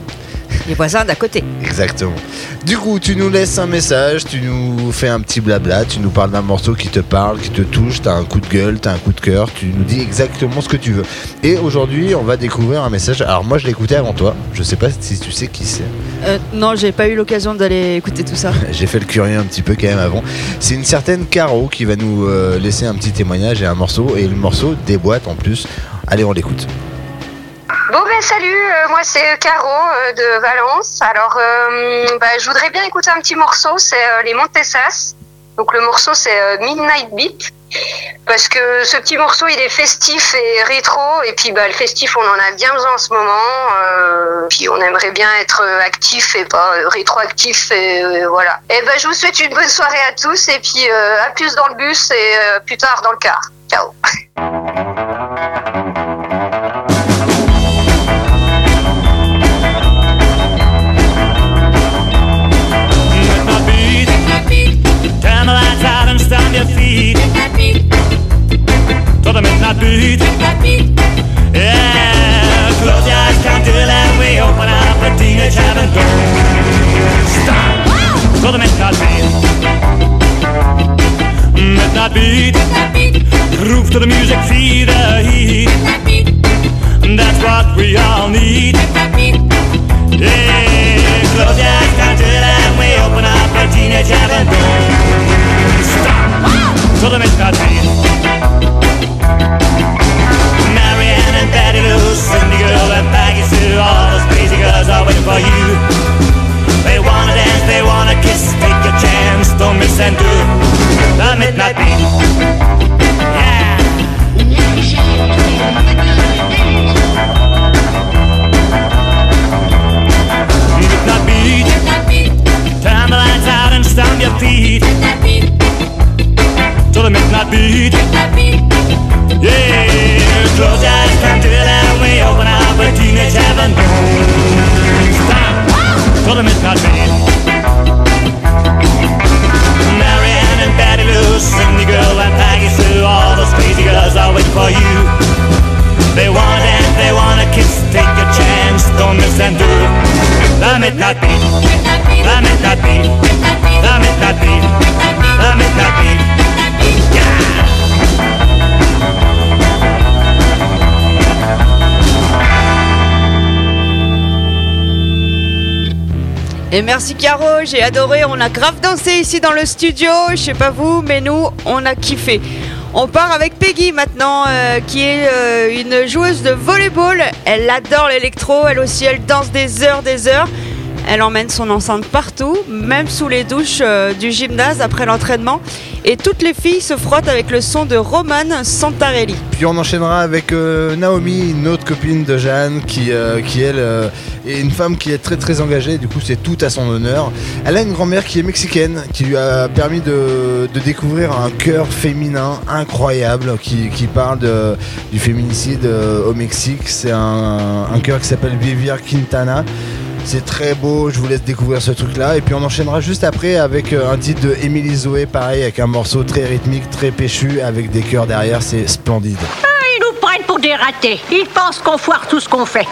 Les 0.68 0.74
voisins 0.74 1.02
d'à 1.02 1.14
côté. 1.14 1.42
Exactement. 1.62 2.12
Du 2.66 2.76
coup, 2.76 3.00
tu 3.00 3.16
nous 3.16 3.30
laisses 3.30 3.58
un 3.58 3.66
message, 3.66 4.26
tu 4.26 4.42
nous 4.42 4.92
fais 4.92 5.08
un 5.08 5.20
petit 5.20 5.40
blabla, 5.40 5.86
tu 5.86 5.98
nous 5.98 6.10
parles 6.10 6.30
d'un 6.30 6.42
morceau 6.42 6.74
qui 6.74 6.88
te 6.88 7.00
parle, 7.00 7.38
qui 7.38 7.48
te 7.48 7.62
touche, 7.62 8.02
t'as 8.02 8.12
un 8.12 8.24
coup 8.24 8.38
de 8.38 8.46
gueule, 8.46 8.78
t'as 8.78 8.92
un 8.92 8.98
coup 8.98 9.14
de 9.14 9.20
cœur, 9.20 9.50
tu 9.50 9.66
nous 9.66 9.84
dis 9.84 9.98
exactement 10.00 10.60
ce 10.60 10.68
que 10.68 10.76
tu 10.76 10.92
veux. 10.92 11.04
Et 11.42 11.56
aujourd'hui, 11.56 12.14
on 12.14 12.22
va 12.22 12.36
découvrir 12.36 12.82
un 12.82 12.90
message. 12.90 13.22
Alors 13.22 13.44
moi, 13.44 13.56
je 13.56 13.64
l'ai 13.64 13.70
écouté 13.70 13.96
avant 13.96 14.12
toi. 14.12 14.36
Je 14.52 14.62
sais 14.62 14.76
pas 14.76 14.88
si 14.90 15.18
tu 15.18 15.32
sais 15.32 15.46
qui 15.46 15.64
c'est. 15.64 15.84
Euh, 16.24 16.36
non, 16.52 16.74
j'ai 16.76 16.92
pas 16.92 17.08
eu 17.08 17.16
l'occasion 17.16 17.54
d'aller 17.54 17.96
écouter 17.96 18.22
tout 18.22 18.36
ça. 18.36 18.52
J'ai 18.70 18.86
fait 18.86 18.98
le 18.98 19.06
curieux 19.06 19.38
un 19.38 19.44
petit 19.44 19.62
peu 19.62 19.74
quand 19.74 19.86
même 19.86 19.98
avant. 19.98 20.22
C'est 20.60 20.74
une 20.74 20.84
certaine 20.84 21.24
Caro 21.24 21.68
qui 21.68 21.86
va 21.86 21.96
nous 21.96 22.26
euh, 22.26 22.58
laisser 22.58 22.84
un 22.84 22.94
petit 22.94 23.12
témoignage 23.12 23.62
et 23.62 23.66
un 23.66 23.74
morceau. 23.74 24.16
Et 24.18 24.26
le 24.26 24.36
morceau 24.36 24.74
déboîte 24.86 25.28
en 25.28 25.34
plus. 25.34 25.66
Allez, 26.06 26.24
on 26.24 26.32
l'écoute. 26.32 26.66
Bon 27.90 28.02
ben 28.04 28.20
salut, 28.20 28.54
euh, 28.54 28.88
moi 28.90 29.00
c'est 29.02 29.38
Caro 29.38 29.66
euh, 29.66 30.12
de 30.12 30.40
Valence. 30.40 31.00
Alors 31.00 31.34
euh, 31.38 32.18
bah, 32.20 32.26
je 32.38 32.46
voudrais 32.46 32.68
bien 32.68 32.84
écouter 32.84 33.08
un 33.08 33.18
petit 33.20 33.34
morceau, 33.34 33.78
c'est 33.78 33.96
euh, 33.96 34.22
les 34.24 34.34
Montessas. 34.34 35.14
Donc 35.56 35.72
le 35.72 35.80
morceau 35.80 36.12
c'est 36.12 36.38
euh, 36.38 36.58
Midnight 36.60 37.14
Beat. 37.14 37.50
Parce 38.26 38.46
que 38.46 38.84
ce 38.84 38.98
petit 38.98 39.16
morceau 39.16 39.46
il 39.48 39.58
est 39.58 39.70
festif 39.70 40.34
et 40.34 40.62
rétro 40.64 41.22
et 41.22 41.32
puis 41.32 41.50
bah, 41.52 41.66
le 41.66 41.72
festif 41.72 42.14
on 42.14 42.20
en 42.20 42.38
a 42.38 42.52
bien 42.56 42.70
besoin 42.74 42.92
en 42.92 42.98
ce 42.98 43.10
moment. 43.10 43.32
Euh, 43.82 44.46
puis 44.50 44.68
on 44.68 44.76
aimerait 44.82 45.12
bien 45.12 45.30
être 45.40 45.62
euh, 45.64 45.80
actif 45.80 46.36
et 46.36 46.44
pas 46.44 46.74
euh, 46.76 46.88
rétroactif 46.88 47.70
et 47.70 48.04
euh, 48.04 48.28
voilà. 48.28 48.60
Et 48.68 48.82
ben 48.82 48.98
je 48.98 49.08
vous 49.08 49.14
souhaite 49.14 49.40
une 49.40 49.54
bonne 49.54 49.68
soirée 49.68 50.02
à 50.06 50.12
tous 50.12 50.48
et 50.48 50.60
puis 50.60 50.90
euh, 50.90 51.24
à 51.24 51.30
plus 51.30 51.54
dans 51.54 51.68
le 51.68 51.74
bus 51.76 52.10
et 52.10 52.36
euh, 52.36 52.60
plus 52.60 52.76
tard 52.76 53.00
dans 53.02 53.12
le 53.12 53.18
car. 53.18 53.40
Ciao. 53.70 53.94
la 69.68 69.74
bite. 69.74 70.18
Take 70.18 70.38
that 70.38 70.62
beat. 70.62 71.07
J'ai 167.68 167.82
adoré, 167.82 168.24
on 168.24 168.40
a 168.40 168.48
grave 168.48 168.80
dansé 168.80 169.18
ici 169.20 169.40
dans 169.40 169.52
le 169.52 169.66
studio, 169.66 170.10
je 170.30 170.36
sais 170.36 170.54
pas 170.54 170.70
vous, 170.70 171.02
mais 171.02 171.20
nous, 171.20 171.48
on 171.66 171.84
a 171.84 171.94
kiffé. 171.94 172.40
On 172.94 173.06
part 173.06 173.30
avec 173.32 173.58
Peggy 173.58 173.92
maintenant, 173.92 174.44
euh, 174.48 174.80
qui 174.80 175.02
est 175.02 175.28
euh, 175.30 175.78
une 175.78 176.08
joueuse 176.08 176.42
de 176.42 176.50
volleyball. 176.50 177.22
Elle 177.44 177.68
adore 177.68 178.08
l'électro, 178.08 178.66
elle 178.66 178.78
aussi, 178.78 179.04
elle 179.04 179.24
danse 179.26 179.50
des 179.50 179.82
heures, 179.82 180.02
des 180.02 180.28
heures. 180.28 180.48
Elle 181.06 181.22
emmène 181.22 181.48
son 181.48 181.70
enceinte 181.70 182.04
partout, 182.04 182.56
même 182.68 183.08
sous 183.08 183.28
les 183.28 183.44
douches 183.44 183.78
euh, 183.80 184.12
du 184.12 184.30
gymnase 184.30 184.80
après 184.80 185.06
l'entraînement. 185.06 185.60
Et 186.04 186.16
toutes 186.16 186.42
les 186.42 186.54
filles 186.54 186.80
se 186.80 186.96
frottent 186.96 187.28
avec 187.28 187.50
le 187.50 187.60
son 187.60 187.84
de 187.84 187.96
Roman 187.96 188.62
Santarelli. 188.62 189.34
Puis 189.52 189.66
on 189.66 189.76
enchaînera 189.76 190.20
avec 190.20 190.52
euh, 190.52 190.96
Naomi, 190.96 191.50
une 191.50 191.66
autre 191.68 191.84
copine 191.84 192.24
de 192.24 192.36
Jeanne, 192.38 192.82
qui, 192.86 193.10
euh, 193.10 193.40
elle 193.56 194.10
est 194.50 194.60
une 194.60 194.70
femme 194.70 194.96
qui 194.96 195.12
est 195.12 195.18
très 195.18 195.36
très 195.36 195.60
engagée, 195.60 195.98
du 195.98 196.08
coup 196.08 196.20
c'est 196.22 196.42
tout 196.42 196.56
à 196.60 196.70
son 196.70 196.88
honneur. 196.88 197.32
Elle 197.64 197.76
a 197.76 197.82
une 197.82 197.92
grand-mère 197.92 198.24
qui 198.24 198.38
est 198.38 198.42
mexicaine, 198.42 199.02
qui 199.12 199.24
lui 199.24 199.36
a 199.36 199.68
permis 199.68 200.00
de, 200.00 200.68
découvrir 200.84 201.32
un 201.32 201.50
cœur 201.50 201.86
féminin 201.88 202.60
incroyable, 202.68 203.58
qui, 203.60 204.06
parle 204.14 204.38
du 205.12 205.18
féminicide 205.18 205.86
au 206.26 206.32
Mexique. 206.32 206.88
C'est 206.88 207.10
un, 207.10 207.86
un 207.92 208.00
cœur 208.00 208.20
qui 208.20 208.26
s'appelle 208.26 208.56
Vivir 208.56 209.02
Quintana. 209.02 209.64
C'est 210.30 210.44
très 210.44 210.74
beau, 210.74 211.08
je 211.08 211.18
vous 211.20 211.26
laisse 211.26 211.42
découvrir 211.42 211.80
ce 211.80 211.90
truc-là. 211.90 212.36
Et 212.36 212.42
puis 212.42 212.52
on 212.52 212.62
enchaînera 212.62 213.00
juste 213.00 213.24
après 213.24 213.56
avec 213.56 213.94
euh, 213.94 214.12
un 214.12 214.18
titre 214.18 214.42
de 214.42 214.54
Émilie 214.62 214.94
Zoé, 214.94 215.24
pareil, 215.24 215.62
avec 215.62 215.78
un 215.78 215.86
morceau 215.86 216.22
très 216.22 216.44
rythmique, 216.44 216.90
très 216.90 217.10
péchu, 217.10 217.62
avec 217.62 217.90
des 217.90 218.02
chœurs 218.02 218.26
derrière, 218.26 218.62
c'est 218.62 218.86
splendide. 218.86 219.38
Ah, 219.62 219.66
ils 219.96 220.00
nous 220.02 220.20
prennent 220.20 220.44
pour 220.46 220.60
des 220.60 220.74
ratés. 220.74 221.18
Ils 221.32 221.46
pensent 221.46 221.78
qu'on 221.78 221.96
foire 221.96 222.28
tout 222.28 222.40
ce 222.40 222.46
qu'on 222.46 222.66
fait. 222.66 222.86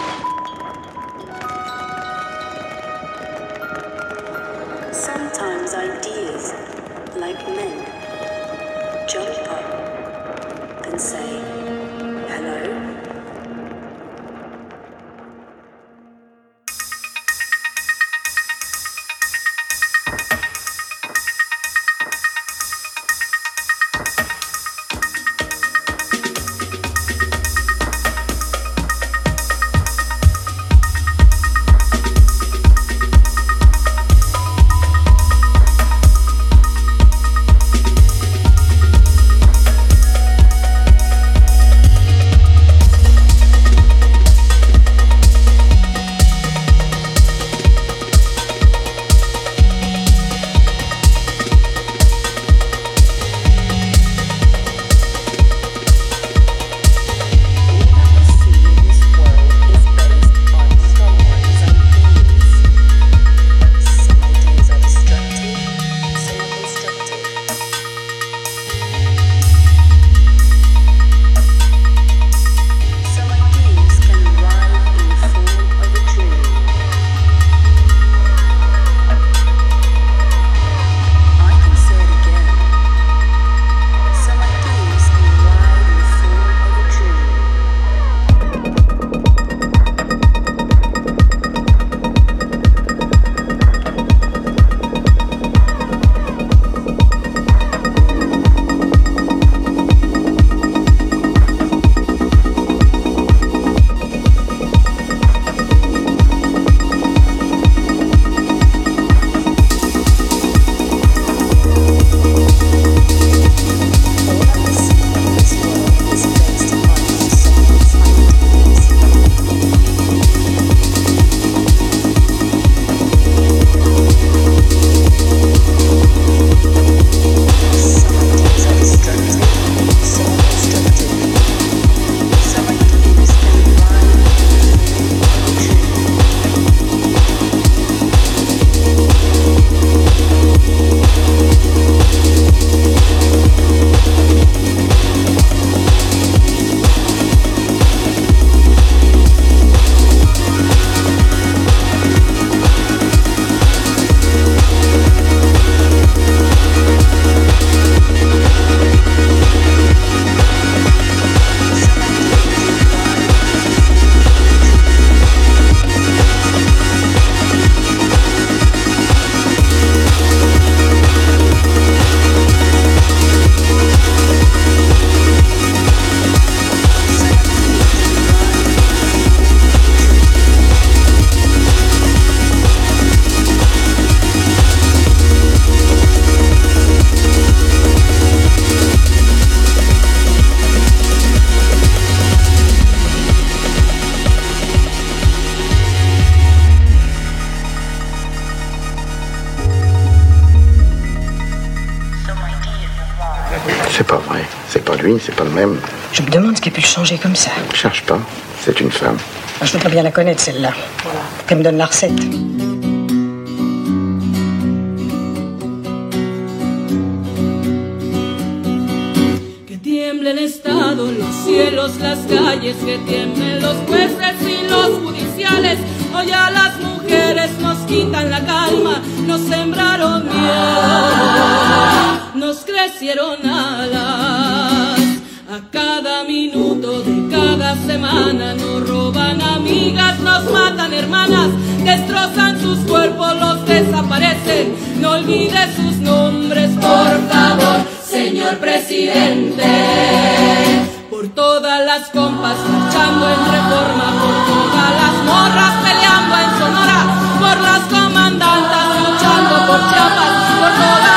Lui, 205.07 205.21
c'est 205.23 205.35
pas 205.35 205.43
le 205.43 205.51
même. 205.51 205.79
Je 206.13 206.21
me 206.21 206.29
demande 206.29 206.57
ce 206.57 206.61
qui 206.61 206.69
a 206.69 206.71
pu 206.71 206.81
le 206.81 206.87
changer 206.87 207.17
comme 207.17 207.35
ça. 207.35 207.51
Cherche 207.73 208.03
pas. 208.03 208.19
C'est 208.63 208.79
une 208.79 208.91
femme. 208.91 209.17
Ah, 209.59 209.65
Je 209.65 209.71
voudrais 209.73 209.89
bien 209.89 210.03
la 210.03 210.11
connaître, 210.11 210.41
celle-là. 210.41 210.73
Qu'elle 211.47 211.59
me 211.59 211.63
donne 211.63 211.77
la 211.77 211.85
recette. 211.85 212.19
Que 219.67 219.77
tiemblen 219.77 220.37
estado 220.39 221.11
los 221.11 221.33
cielos, 221.45 221.91
las 222.01 222.19
calles, 222.31 222.75
que 222.85 222.97
tiemblen 223.07 223.61
los 223.61 223.77
jueces 223.87 224.37
y 224.41 224.57
Hoy 226.17 226.31
a 226.31 226.49
las 226.49 226.79
mujeres 226.79 227.51
nos 227.59 227.77
quitan 227.85 228.31
la 228.31 228.43
calma, 228.43 229.01
nos 229.27 229.41
sembraron 229.41 230.23
miedo, 230.23 231.59
nos 232.33 232.57
crecieron 232.65 233.45
alas. 233.47 234.36
Cada 235.97 236.23
minuto 236.25 237.01
de 237.01 237.27
cada 237.35 237.75
semana 237.87 238.53
nos 238.53 238.87
roban 238.87 239.41
amigas, 239.41 240.19
nos 240.19 240.43
matan 240.51 240.93
hermanas, 240.93 241.49
destrozan 241.83 242.61
sus 242.61 242.77
cuerpos, 242.81 243.35
los 243.39 243.65
desaparecen. 243.65 244.75
No 245.01 245.13
olvide 245.13 245.57
sus 245.75 245.95
nombres, 245.97 246.69
por 246.75 247.13
favor, 247.31 247.77
señor 248.07 248.59
presidente. 248.59 249.65
Por 251.09 251.29
todas 251.29 251.83
las 251.83 252.09
compas 252.09 252.57
marchando 252.71 253.29
en 253.29 253.41
reforma, 253.57 254.07
por 254.21 254.35
todas 254.53 254.91
las 255.01 255.15
morras 255.25 255.73
peleando 255.81 256.35
en 256.43 256.51
Sonora, 256.59 256.99
por 257.39 257.57
las 257.59 257.81
comandantas 257.89 258.87
luchando 259.01 259.55
por 259.65 259.79
Chiapas, 259.89 260.33
por 260.59 260.71
todas 260.77 261.16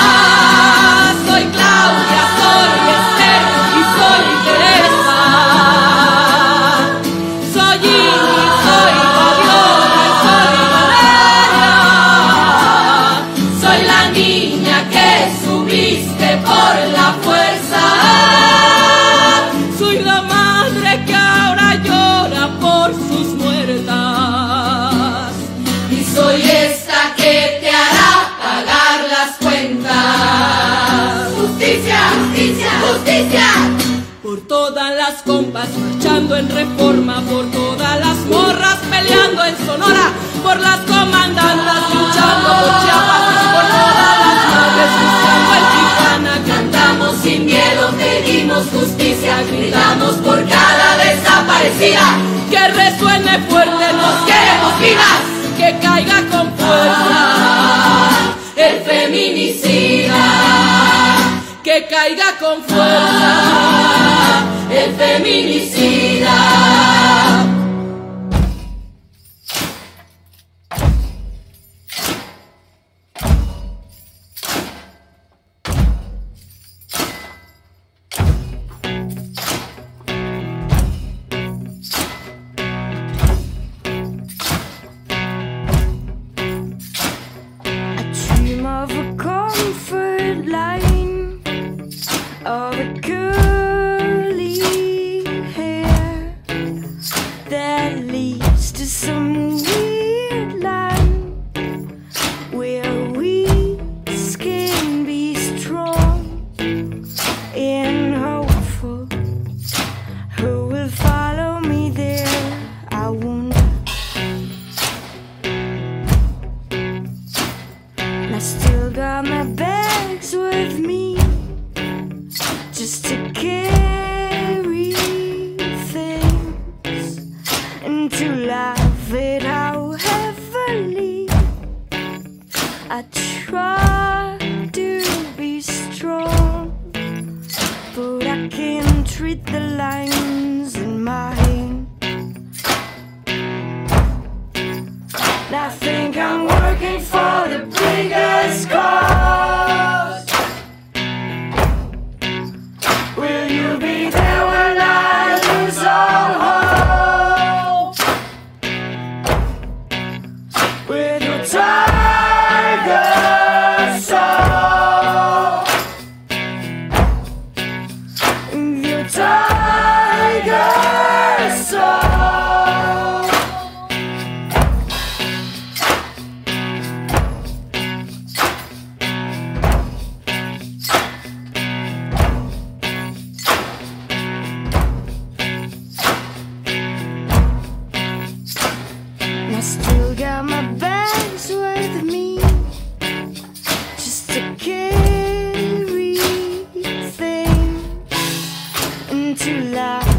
Claudia, 1.49 3.10
marchando 36.11 36.35
en 36.35 36.49
reforma, 36.49 37.21
por 37.21 37.49
todas 37.51 37.99
las 37.99 38.17
morras 38.25 38.77
peleando 38.89 39.45
en 39.45 39.57
Sonora, 39.65 40.11
por 40.43 40.59
las 40.59 40.79
comandantas 40.79 41.89
luchando 41.93 42.49
por 42.49 42.83
Chiapas, 42.83 43.21
por 43.53 43.65
todas 43.79 44.15
las 44.19 44.39
madres 44.51 44.91
buscando 44.99 45.51
en 45.55 45.65
Tijuana, 45.71 46.35
cantamos 46.45 47.15
sin 47.21 47.45
miedo, 47.45 47.83
pedimos 47.97 48.65
justicia, 48.73 49.41
gritamos 49.43 50.15
por 50.15 50.45
cada 50.49 50.97
desaparecida, 50.97 52.17
que 52.49 52.67
resuene 52.67 53.39
fuerte, 53.49 53.93
nos 53.93 54.25
queremos 54.25 54.79
vivas, 54.81 55.21
que 55.55 55.79
caiga 55.79 56.27
con 56.29 56.53
fuerza 56.57 58.35
el 58.57 58.81
feminicida 58.81 60.21
que 61.63 61.87
caiga 61.87 62.37
con 62.39 62.61
fuerza 62.63 64.20
el 64.71 64.93
feminicida. 64.95 66.71
of 92.53 92.73
a 92.73 93.01
comfort 93.01 93.60
into 199.31 199.61
life. 199.71 200.10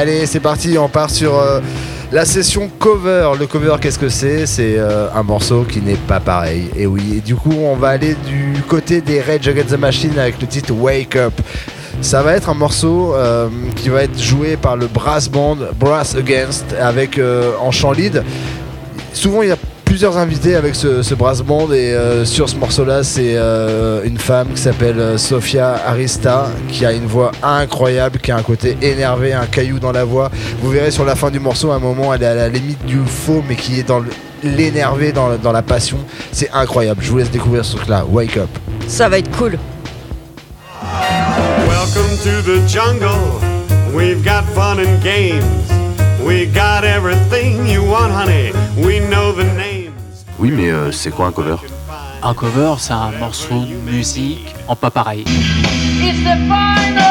Allez, 0.00 0.24
c'est 0.26 0.40
parti, 0.40 0.78
on 0.78 0.88
part 0.88 1.10
sur 1.10 1.38
euh, 1.38 1.60
la 2.10 2.24
session 2.24 2.70
cover. 2.78 3.32
Le 3.38 3.46
cover, 3.46 3.76
qu'est-ce 3.80 3.98
que 3.98 4.08
c'est? 4.08 4.46
C'est 4.46 4.78
euh, 4.78 5.08
un 5.14 5.22
morceau 5.22 5.64
qui 5.64 5.80
n'est 5.80 5.94
pas 5.94 6.20
pareil. 6.20 6.70
Et 6.74 6.86
oui, 6.86 7.22
du 7.24 7.36
coup, 7.36 7.52
on 7.52 7.76
va 7.76 7.88
aller 7.88 8.16
du 8.26 8.62
côté 8.66 9.02
des 9.02 9.20
Rage 9.20 9.46
Against 9.46 9.70
the 9.70 9.78
Machine 9.78 10.18
avec 10.18 10.40
le 10.40 10.46
titre 10.46 10.72
Wake 10.72 11.16
Up. 11.16 11.34
Ça 12.00 12.22
va 12.22 12.34
être 12.34 12.48
un 12.48 12.54
morceau 12.54 13.14
euh, 13.14 13.48
qui 13.76 13.90
va 13.90 14.04
être 14.04 14.18
joué 14.18 14.56
par 14.56 14.76
le 14.76 14.86
brass 14.86 15.28
band 15.28 15.58
Brass 15.78 16.14
Against 16.14 16.64
avec 16.80 17.20
en 17.60 17.70
chant 17.70 17.92
lead. 17.92 18.24
Souvent, 19.12 19.42
il 19.42 19.48
y 19.48 19.52
a 19.52 19.56
plusieurs 19.90 20.18
invités 20.18 20.54
avec 20.54 20.76
ce, 20.76 21.02
ce 21.02 21.16
brass 21.16 21.42
band 21.42 21.72
et 21.72 21.92
euh, 21.92 22.24
sur 22.24 22.48
ce 22.48 22.54
morceau-là, 22.54 23.02
c'est 23.02 23.34
euh, 23.34 24.04
une 24.04 24.18
femme 24.18 24.46
qui 24.54 24.62
s'appelle 24.62 25.00
euh, 25.00 25.18
Sofia 25.18 25.82
Arista 25.84 26.46
qui 26.68 26.86
a 26.86 26.92
une 26.92 27.06
voix 27.06 27.32
incroyable, 27.42 28.20
qui 28.20 28.30
a 28.30 28.36
un 28.36 28.42
côté 28.42 28.76
énervé, 28.82 29.32
un 29.32 29.46
caillou 29.46 29.80
dans 29.80 29.90
la 29.90 30.04
voix. 30.04 30.30
Vous 30.62 30.70
verrez 30.70 30.92
sur 30.92 31.04
la 31.04 31.16
fin 31.16 31.28
du 31.32 31.40
morceau, 31.40 31.72
à 31.72 31.74
un 31.74 31.80
moment, 31.80 32.14
elle 32.14 32.22
est 32.22 32.26
à 32.26 32.34
la 32.36 32.48
limite 32.48 32.86
du 32.86 32.98
faux, 33.04 33.42
mais 33.48 33.56
qui 33.56 33.80
est 33.80 33.82
dans 33.82 34.00
l'énervé, 34.44 35.10
dans, 35.10 35.36
dans 35.36 35.50
la 35.50 35.62
passion. 35.62 35.98
C'est 36.30 36.52
incroyable. 36.52 37.02
Je 37.02 37.10
vous 37.10 37.18
laisse 37.18 37.32
découvrir 37.32 37.64
ce 37.64 37.74
truc-là. 37.74 38.04
Wake 38.08 38.36
up. 38.36 38.48
Ça 38.86 39.08
va 39.08 39.18
être 39.18 39.36
cool. 39.36 39.58
Welcome 41.66 42.16
to 42.22 42.42
the 42.42 42.64
jungle. 42.68 43.40
We've 43.92 44.22
got 44.24 44.44
fun 44.54 44.78
and 44.78 45.02
games. 45.02 45.42
We 46.24 46.46
got 46.46 46.84
everything 46.84 47.66
you 47.66 47.82
want, 47.82 48.12
honey. 48.12 48.52
We 48.76 49.00
know 49.00 49.32
the 49.32 49.42
names. 49.56 49.69
Oui, 50.40 50.50
mais 50.50 50.70
euh, 50.70 50.90
c'est 50.90 51.10
quoi 51.10 51.26
un 51.26 51.32
cover? 51.32 51.56
Un 52.22 52.32
cover, 52.32 52.74
c'est 52.78 52.94
un 52.94 53.10
morceau 53.10 53.62
de 53.62 53.74
musique 53.74 54.54
en 54.66 54.74
pas 54.74 54.90
pareil. 54.90 55.24
It's 56.02 56.20
the 56.20 56.34
final 56.48 57.09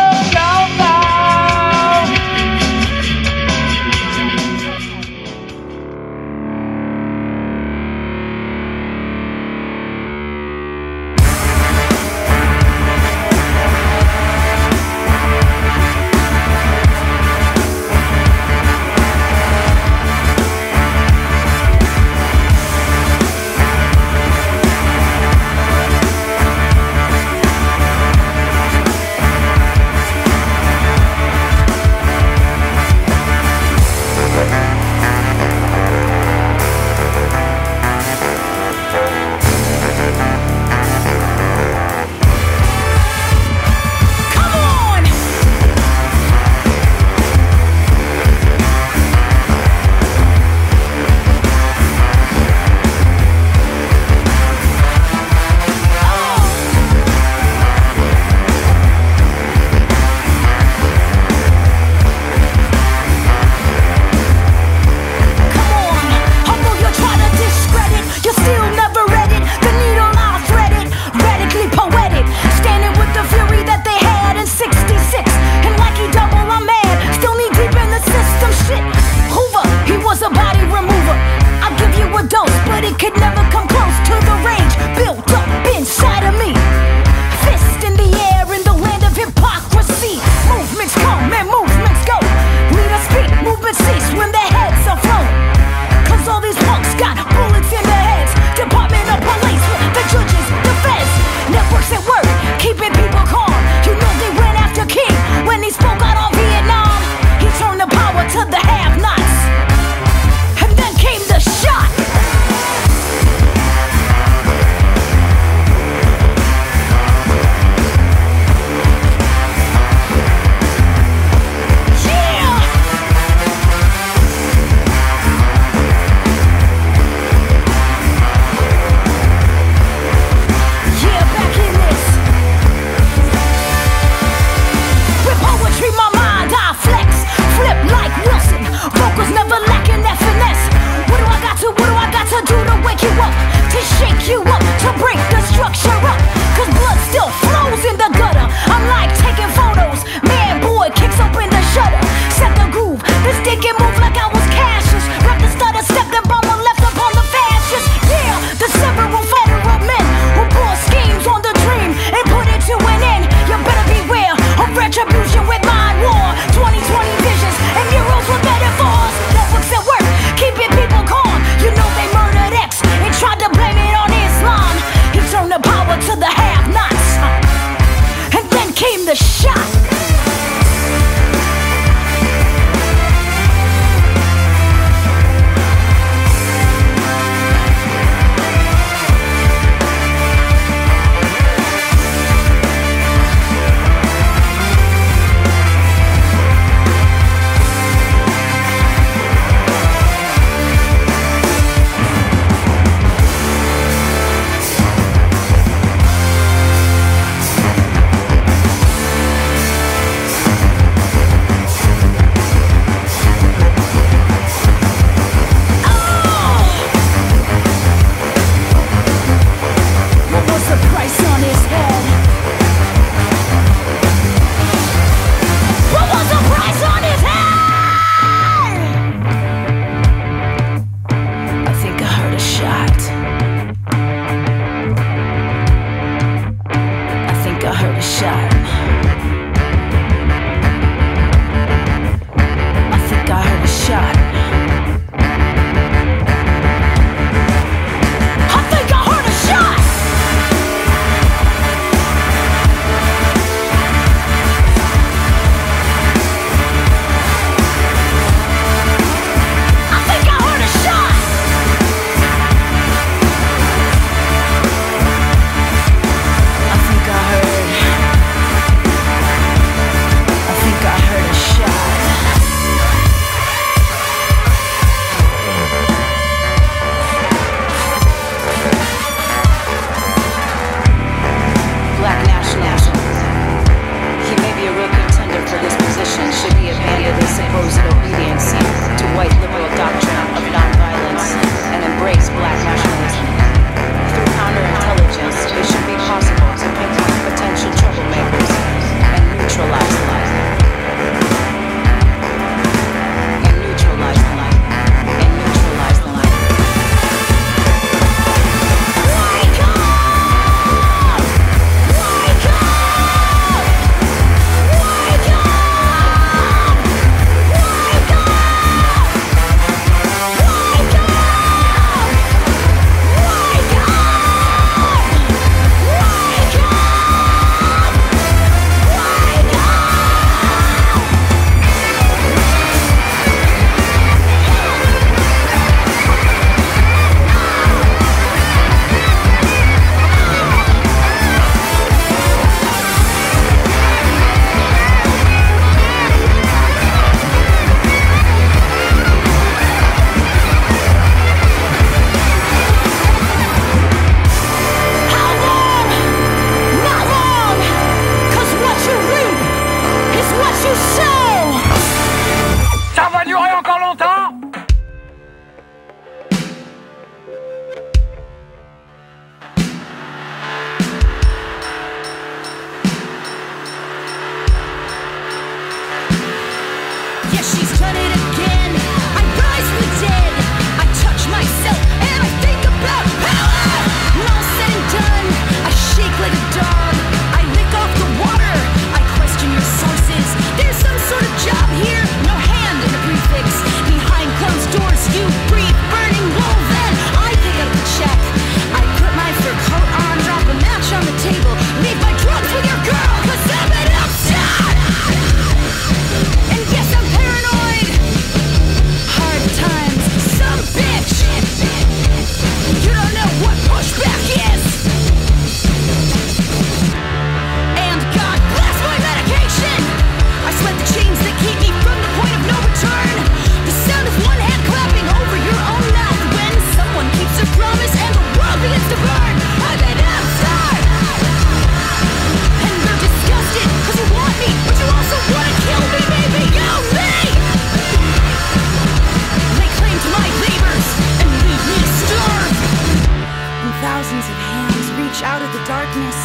Thousands 444.10 444.32
of 444.32 444.38
hands 444.38 444.92
reach 444.94 445.22
out 445.22 445.40
of 445.40 445.54
the 445.54 445.64
darkness. 445.68 446.16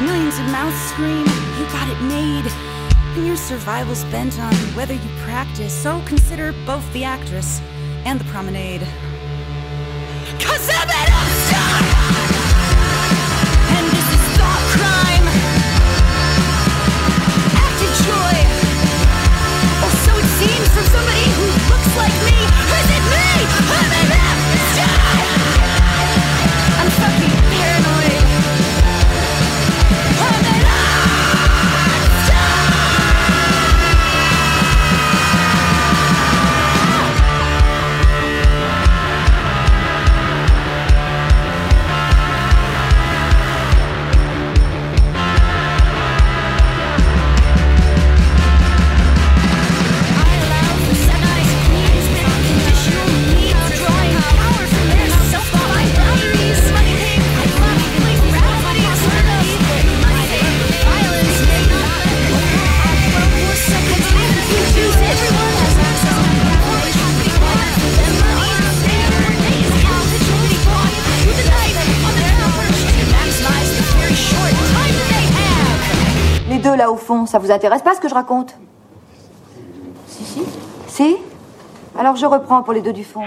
Millions 0.00 0.38
of 0.38 0.44
mouths 0.52 0.80
scream, 0.90 1.26
you 1.58 1.64
got 1.72 1.88
it 1.88 2.00
made. 2.02 2.46
And 3.16 3.26
your 3.26 3.36
survival's 3.36 4.04
bent 4.04 4.38
on 4.38 4.54
whether 4.76 4.94
you 4.94 5.10
practice, 5.24 5.72
so 5.74 6.00
consider 6.06 6.52
both 6.64 6.84
the 6.92 7.02
actress 7.02 7.60
and 8.04 8.20
the 8.20 8.24
promenade. 8.26 8.86
Cause 10.38 10.70
I'm 10.72 11.31
ça 77.32 77.38
vous 77.38 77.50
intéresse 77.50 77.80
pas 77.80 77.94
ce 77.94 78.00
que 78.00 78.10
je 78.10 78.14
raconte 78.14 78.54
Si, 80.06 80.22
si. 80.22 80.42
Si? 80.86 81.16
Alors 81.98 82.14
je 82.14 82.26
reprends 82.26 82.62
pour 82.62 82.74
les 82.74 82.82
deux 82.82 82.92
du 82.92 83.04
fond. 83.04 83.24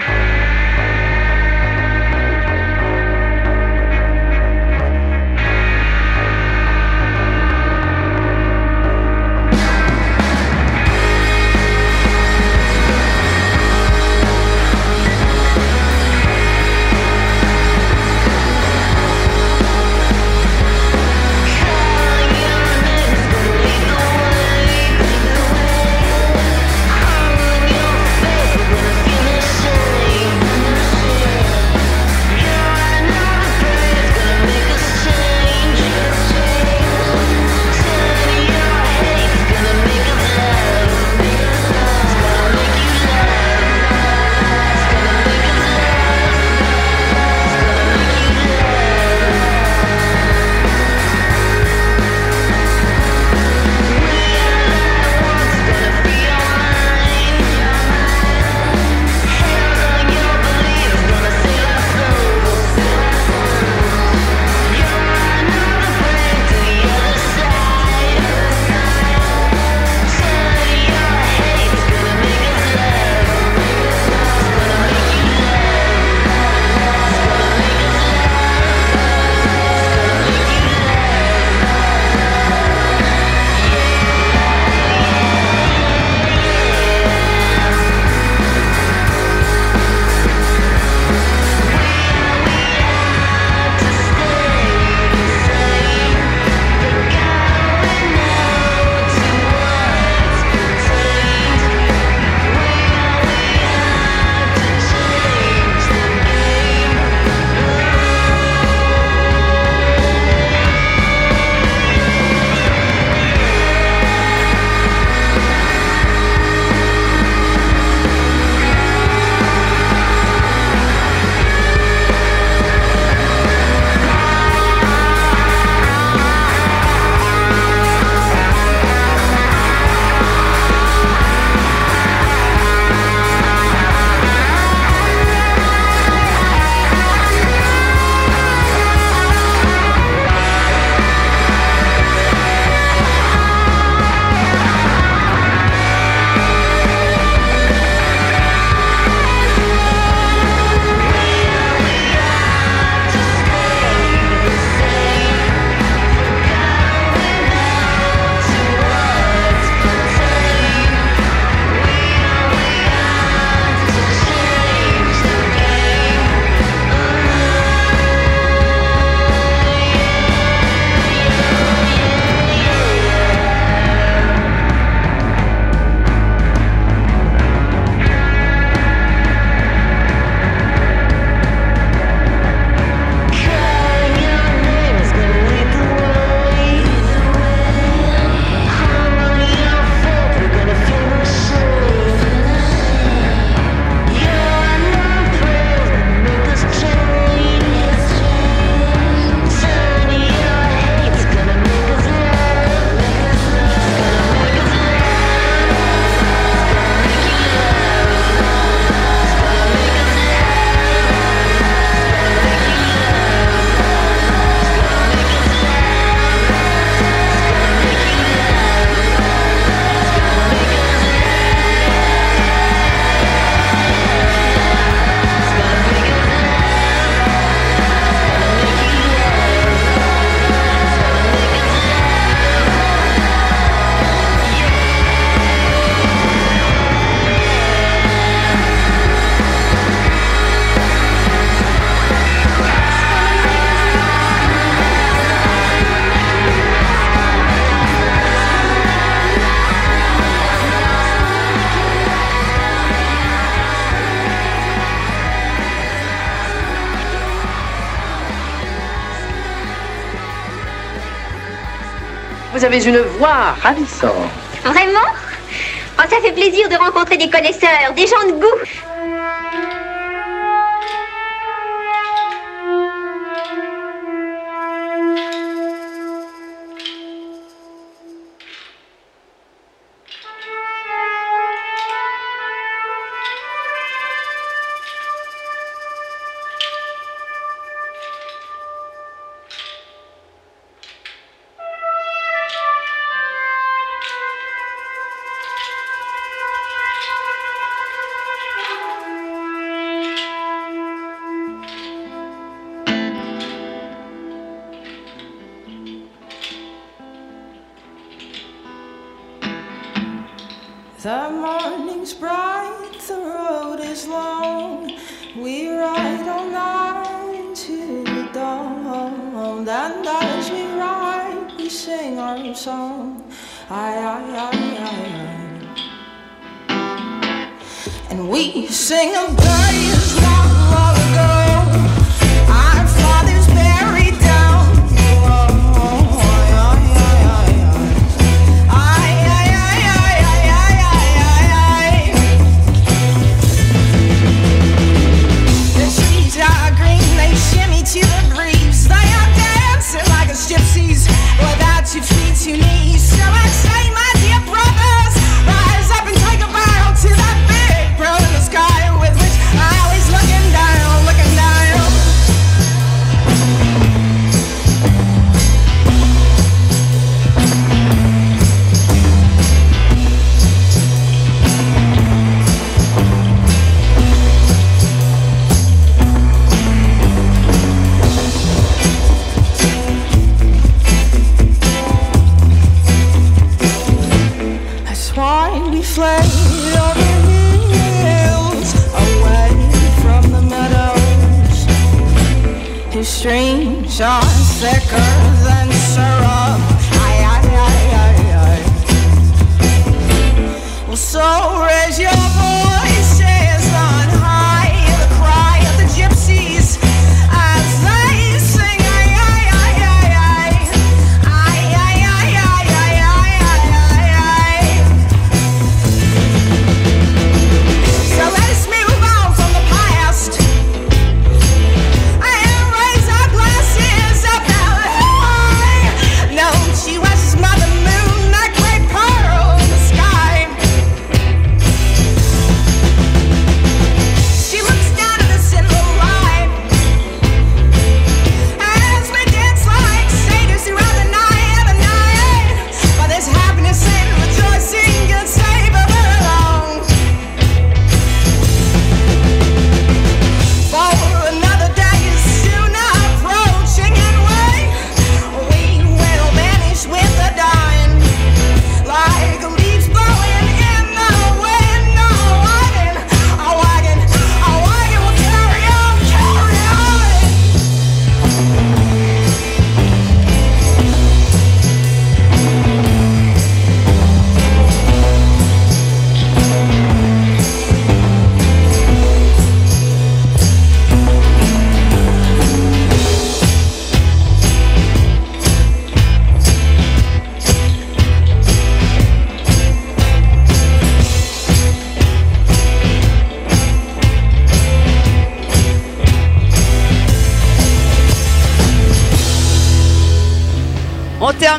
Vous 262.56 262.64
avez 262.64 262.82
une 262.86 263.00
voix 263.18 263.54
ravissante. 263.62 264.14
Vraiment? 264.64 265.10
Oh, 265.98 266.02
ça 266.08 266.16
fait 266.22 266.32
plaisir 266.32 266.66
de 266.70 266.76
rencontrer 266.76 267.18
des 267.18 267.28
connaisseurs, 267.28 267.92
des 267.94 268.06
gens 268.06 268.26
de 268.26 268.32
goût. 268.32 268.85
Aye, 323.68 323.98
aye, 323.98 324.36
aye, 324.36 324.78
aye, 324.78 325.10
aye. 325.18 325.66
And 328.10 328.28
we 328.30 328.66
sing 328.68 329.14
of 329.16 329.36
days 329.36 329.95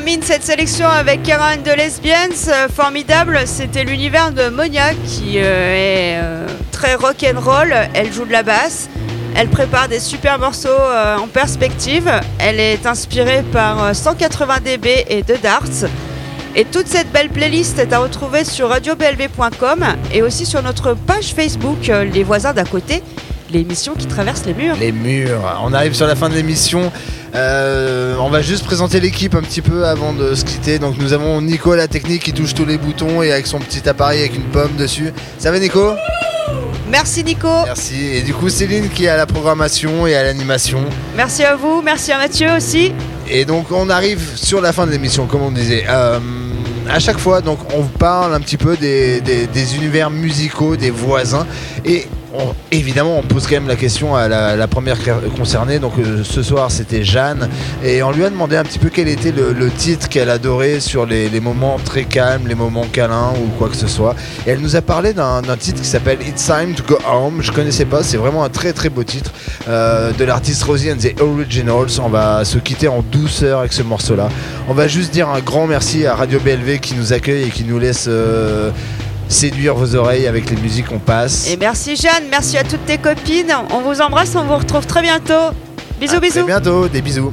termine 0.08 0.24
cette 0.24 0.44
sélection 0.44 0.88
avec 0.88 1.22
Karen 1.24 1.62
de 1.64 1.72
Lesbians, 1.72 2.48
euh, 2.48 2.70
formidable. 2.70 3.42
C'était 3.46 3.84
l'univers 3.84 4.32
de 4.32 4.48
Monia 4.48 4.94
qui 5.06 5.34
euh, 5.36 5.42
est 5.42 6.18
euh, 6.24 6.48
très 6.72 6.96
rock 6.96 7.26
and 7.26 7.38
roll. 7.42 7.76
Elle 7.94 8.14
joue 8.14 8.24
de 8.24 8.32
la 8.32 8.42
basse. 8.42 8.88
Elle 9.36 9.50
prépare 9.50 9.90
des 9.90 10.00
super 10.00 10.40
morceaux 10.40 10.70
en 10.70 11.28
perspective. 11.28 12.10
Elle 12.40 12.62
est 12.62 12.86
inspirée 12.86 13.44
par 13.52 13.84
euh, 13.84 13.94
180 13.94 14.60
dB 14.64 15.06
et 15.10 15.24
de 15.24 15.36
Darts. 15.36 15.90
Et 16.56 16.64
toute 16.64 16.88
cette 16.88 17.12
belle 17.12 17.30
playlist 17.30 17.78
est 17.78 17.92
à 17.92 18.00
retrouver 18.00 18.46
sur 18.46 18.70
radioblv.com 18.70 19.86
et 20.14 20.22
aussi 20.22 20.46
sur 20.46 20.64
notre 20.64 20.94
page 20.94 21.34
Facebook 21.34 21.92
Les 22.14 22.24
voisins 22.24 22.54
d'à 22.54 22.64
côté, 22.64 23.04
l'émission 23.52 23.94
qui 23.94 24.06
traverse 24.06 24.46
les 24.46 24.54
murs. 24.54 24.76
Les 24.80 24.94
murs. 24.94 25.42
On 25.64 25.74
arrive 25.74 25.94
sur 25.94 26.08
la 26.08 26.16
fin 26.16 26.30
de 26.30 26.36
l'émission. 26.36 26.94
Euh, 27.38 28.16
on 28.20 28.30
va 28.30 28.42
juste 28.42 28.66
présenter 28.66 29.00
l'équipe 29.00 29.36
un 29.36 29.42
petit 29.42 29.62
peu 29.62 29.86
avant 29.86 30.12
de 30.12 30.34
se 30.34 30.44
quitter. 30.44 30.80
Donc 30.80 30.98
nous 30.98 31.14
avons 31.14 31.40
Nico 31.42 31.76
la 31.76 31.88
technique 31.88 32.24
qui 32.24 32.34
touche 32.34 32.54
tous 32.56 32.66
les 32.66 32.78
boutons 32.80 33.22
et 33.22 33.32
avec 33.32 33.46
son 33.46 33.60
petit 33.60 33.88
appareil 33.88 34.20
avec 34.22 34.36
une 34.36 34.44
pomme 34.46 34.76
dessus. 34.76 35.14
Ça 35.38 35.52
va 35.52 35.60
Nico? 35.60 35.94
Merci 36.90 37.24
Nico. 37.24 37.50
Merci. 37.66 38.02
Et 38.14 38.22
du 38.22 38.34
coup 38.34 38.50
Céline 38.50 38.90
qui 38.90 39.06
est 39.06 39.10
à 39.10 39.18
la 39.18 39.26
programmation 39.28 40.08
et 40.08 40.16
à 40.16 40.24
l'animation. 40.24 40.80
Merci 41.16 41.44
à 41.44 41.56
vous, 41.56 41.82
merci 41.84 42.12
à 42.12 42.18
Mathieu 42.18 42.48
aussi. 42.56 42.92
Et 43.30 43.46
donc 43.46 43.72
on 43.72 43.90
arrive 43.90 44.22
sur 44.36 44.60
la 44.62 44.74
fin 44.74 44.88
de 44.88 44.92
l'émission, 44.92 45.28
comme 45.28 45.42
on 45.44 45.52
disait. 45.52 45.86
Euh, 45.90 46.20
à 46.90 47.00
chaque 47.00 47.18
fois, 47.20 47.42
donc 47.42 47.60
on 47.76 47.82
vous 47.82 47.90
parle 48.00 48.34
un 48.34 48.40
petit 48.40 48.56
peu 48.58 48.78
des, 48.78 49.20
des- 49.20 49.46
des 49.48 49.76
univers 49.76 50.10
musicaux, 50.10 50.78
des 50.78 50.90
voisins. 50.90 51.46
Et 51.84 52.08
évidemment, 52.72 53.18
on 53.18 53.22
pose 53.22 53.46
quand 53.48 53.56
même 53.56 53.68
la 53.68 53.76
question 53.76 54.16
à 54.16 54.28
la, 54.28 54.68
première 54.68 54.98
concernée. 55.36 55.80
Donc 55.80 55.94
euh, 55.98 56.24
ce 56.24 56.44
soir, 56.44 56.72
c'était 56.72 57.04
Jeanne. 57.04 57.50
Et 57.84 58.04
on 58.04 58.12
lui 58.12 58.24
a 58.26 58.30
demandé 58.30 58.56
un 58.56 58.64
petit 58.64 58.80
peu 58.80 58.90
quel 58.90 59.08
était 59.08 59.32
le, 59.32 59.70
titre 59.72 60.10
qu'elle 60.10 60.30
adorait 60.30 60.80
sur 60.80 61.06
les, 61.06 61.30
moments 61.40 61.78
très 61.84 62.04
calmes, 62.04 62.48
les 62.48 62.56
moments 62.56 62.86
câlins 62.92 63.34
ou 63.42 63.48
quoi 63.58 63.70
que 63.70 63.76
ce 63.76 63.88
soit. 63.88 64.16
Et 64.46 64.52
elle 64.52 64.60
nous 64.60 64.76
a 64.76 64.82
parlé 64.82 65.14
d'un 65.14 65.42
d'un 65.42 65.58
titre 65.58 65.82
qui 65.82 65.88
s'appelle 65.88 66.20
It's 66.28 66.46
Time 66.46 66.74
to 66.74 66.84
Go 66.84 66.98
Home. 67.10 67.42
Je 67.42 67.52
connaissais 67.52 67.86
pas, 67.86 68.04
c'est 68.04 68.18
vraiment 68.18 68.44
un 68.44 68.50
très 68.50 68.74
très 68.74 68.90
beau 68.90 69.04
titre 69.04 69.32
euh, 69.68 70.12
de 70.12 70.24
l'artiste 70.24 70.64
Rosie 70.64 70.92
and 70.92 70.98
the 70.98 71.20
Originals. 71.22 72.00
On 72.04 72.10
va 72.10 72.44
se 72.46 72.58
quitter 72.58 72.88
en 72.88 73.02
douceur 73.02 73.60
avec 73.60 73.74
ce 73.74 73.84
morceau-là. 73.84 74.30
On 74.68 74.74
va 74.74 74.88
juste 74.88 75.14
dire 75.14 75.30
un 75.30 75.40
grand 75.40 75.68
merci 75.68 76.06
à 76.06 76.16
Radio 76.16 76.40
BLV 76.40 76.80
qui 76.80 76.96
nous 76.96 77.14
accueille 77.14 77.44
et 77.44 77.50
qui 77.50 77.64
nous 77.64 77.80
laisse 77.80 78.06
euh, 78.08 78.72
séduire 79.30 79.76
vos 79.76 79.96
oreilles 79.96 80.28
avec 80.28 80.50
les 80.50 80.58
musiques 80.58 80.88
qu'on 80.88 81.00
passe. 81.00 81.50
Et 81.50 81.58
merci 81.58 81.96
Jeanne, 81.96 82.24
merci 82.32 82.58
à 82.58 82.64
toutes 82.64 82.86
tes 82.86 82.98
copines. 82.98 83.54
On 83.72 83.82
vous 83.82 84.02
embrasse, 84.02 84.36
on 84.36 84.44
vous 84.44 84.56
retrouve 84.58 84.86
très 84.86 85.02
bientôt. 85.02 85.54
Bisous, 86.00 86.16
À 86.16 86.20
bisous. 86.20 86.46
bientôt, 86.46 86.88
des 86.88 87.02
bisous. 87.02 87.32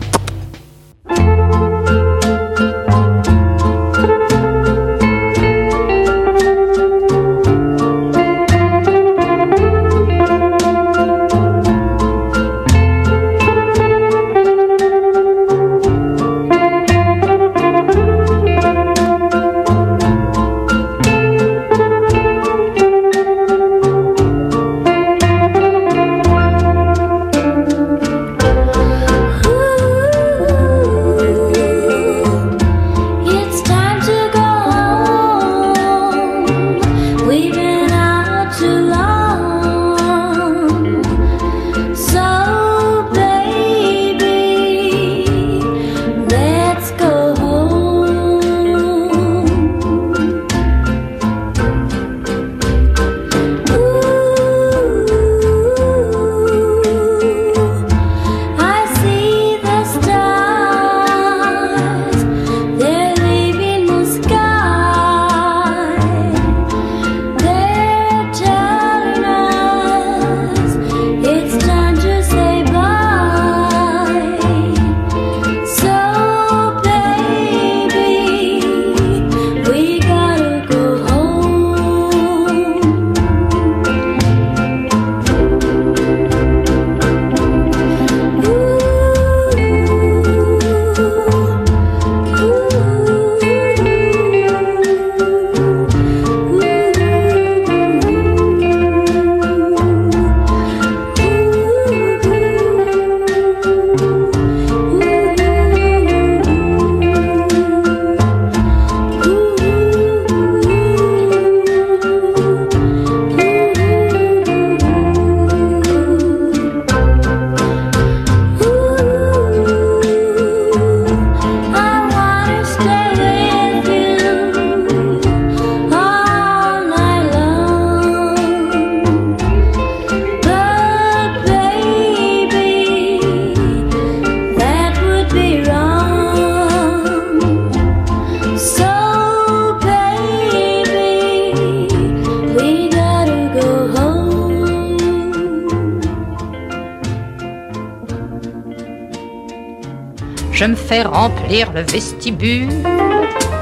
Le 151.62 151.82
vestibule, 151.82 152.68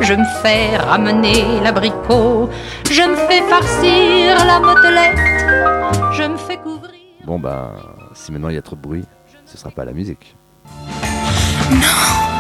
je 0.01 0.15
me 0.15 0.25
fais 0.43 0.77
ramener 0.79 1.61
l'abricot, 1.63 2.49
je 2.91 3.03
me 3.03 3.17
fais 3.29 3.43
farcir 3.43 4.45
la 4.47 4.59
motelette, 4.61 5.19
je 6.15 6.23
me 6.23 6.39
fais 6.39 6.57
couvrir. 6.57 7.01
Bon 7.27 7.39
bah, 7.39 7.75
si 8.15 8.33
maintenant 8.33 8.49
il 8.49 8.55
y 8.55 8.59
a 8.59 8.63
trop 8.63 8.77
de 8.77 8.81
bruit, 8.81 9.05
ce 9.45 9.59
sera 9.59 9.71
pas 9.71 9.85
la 9.85 9.93
musique. 9.93 10.35
Maintenant, 11.71 12.33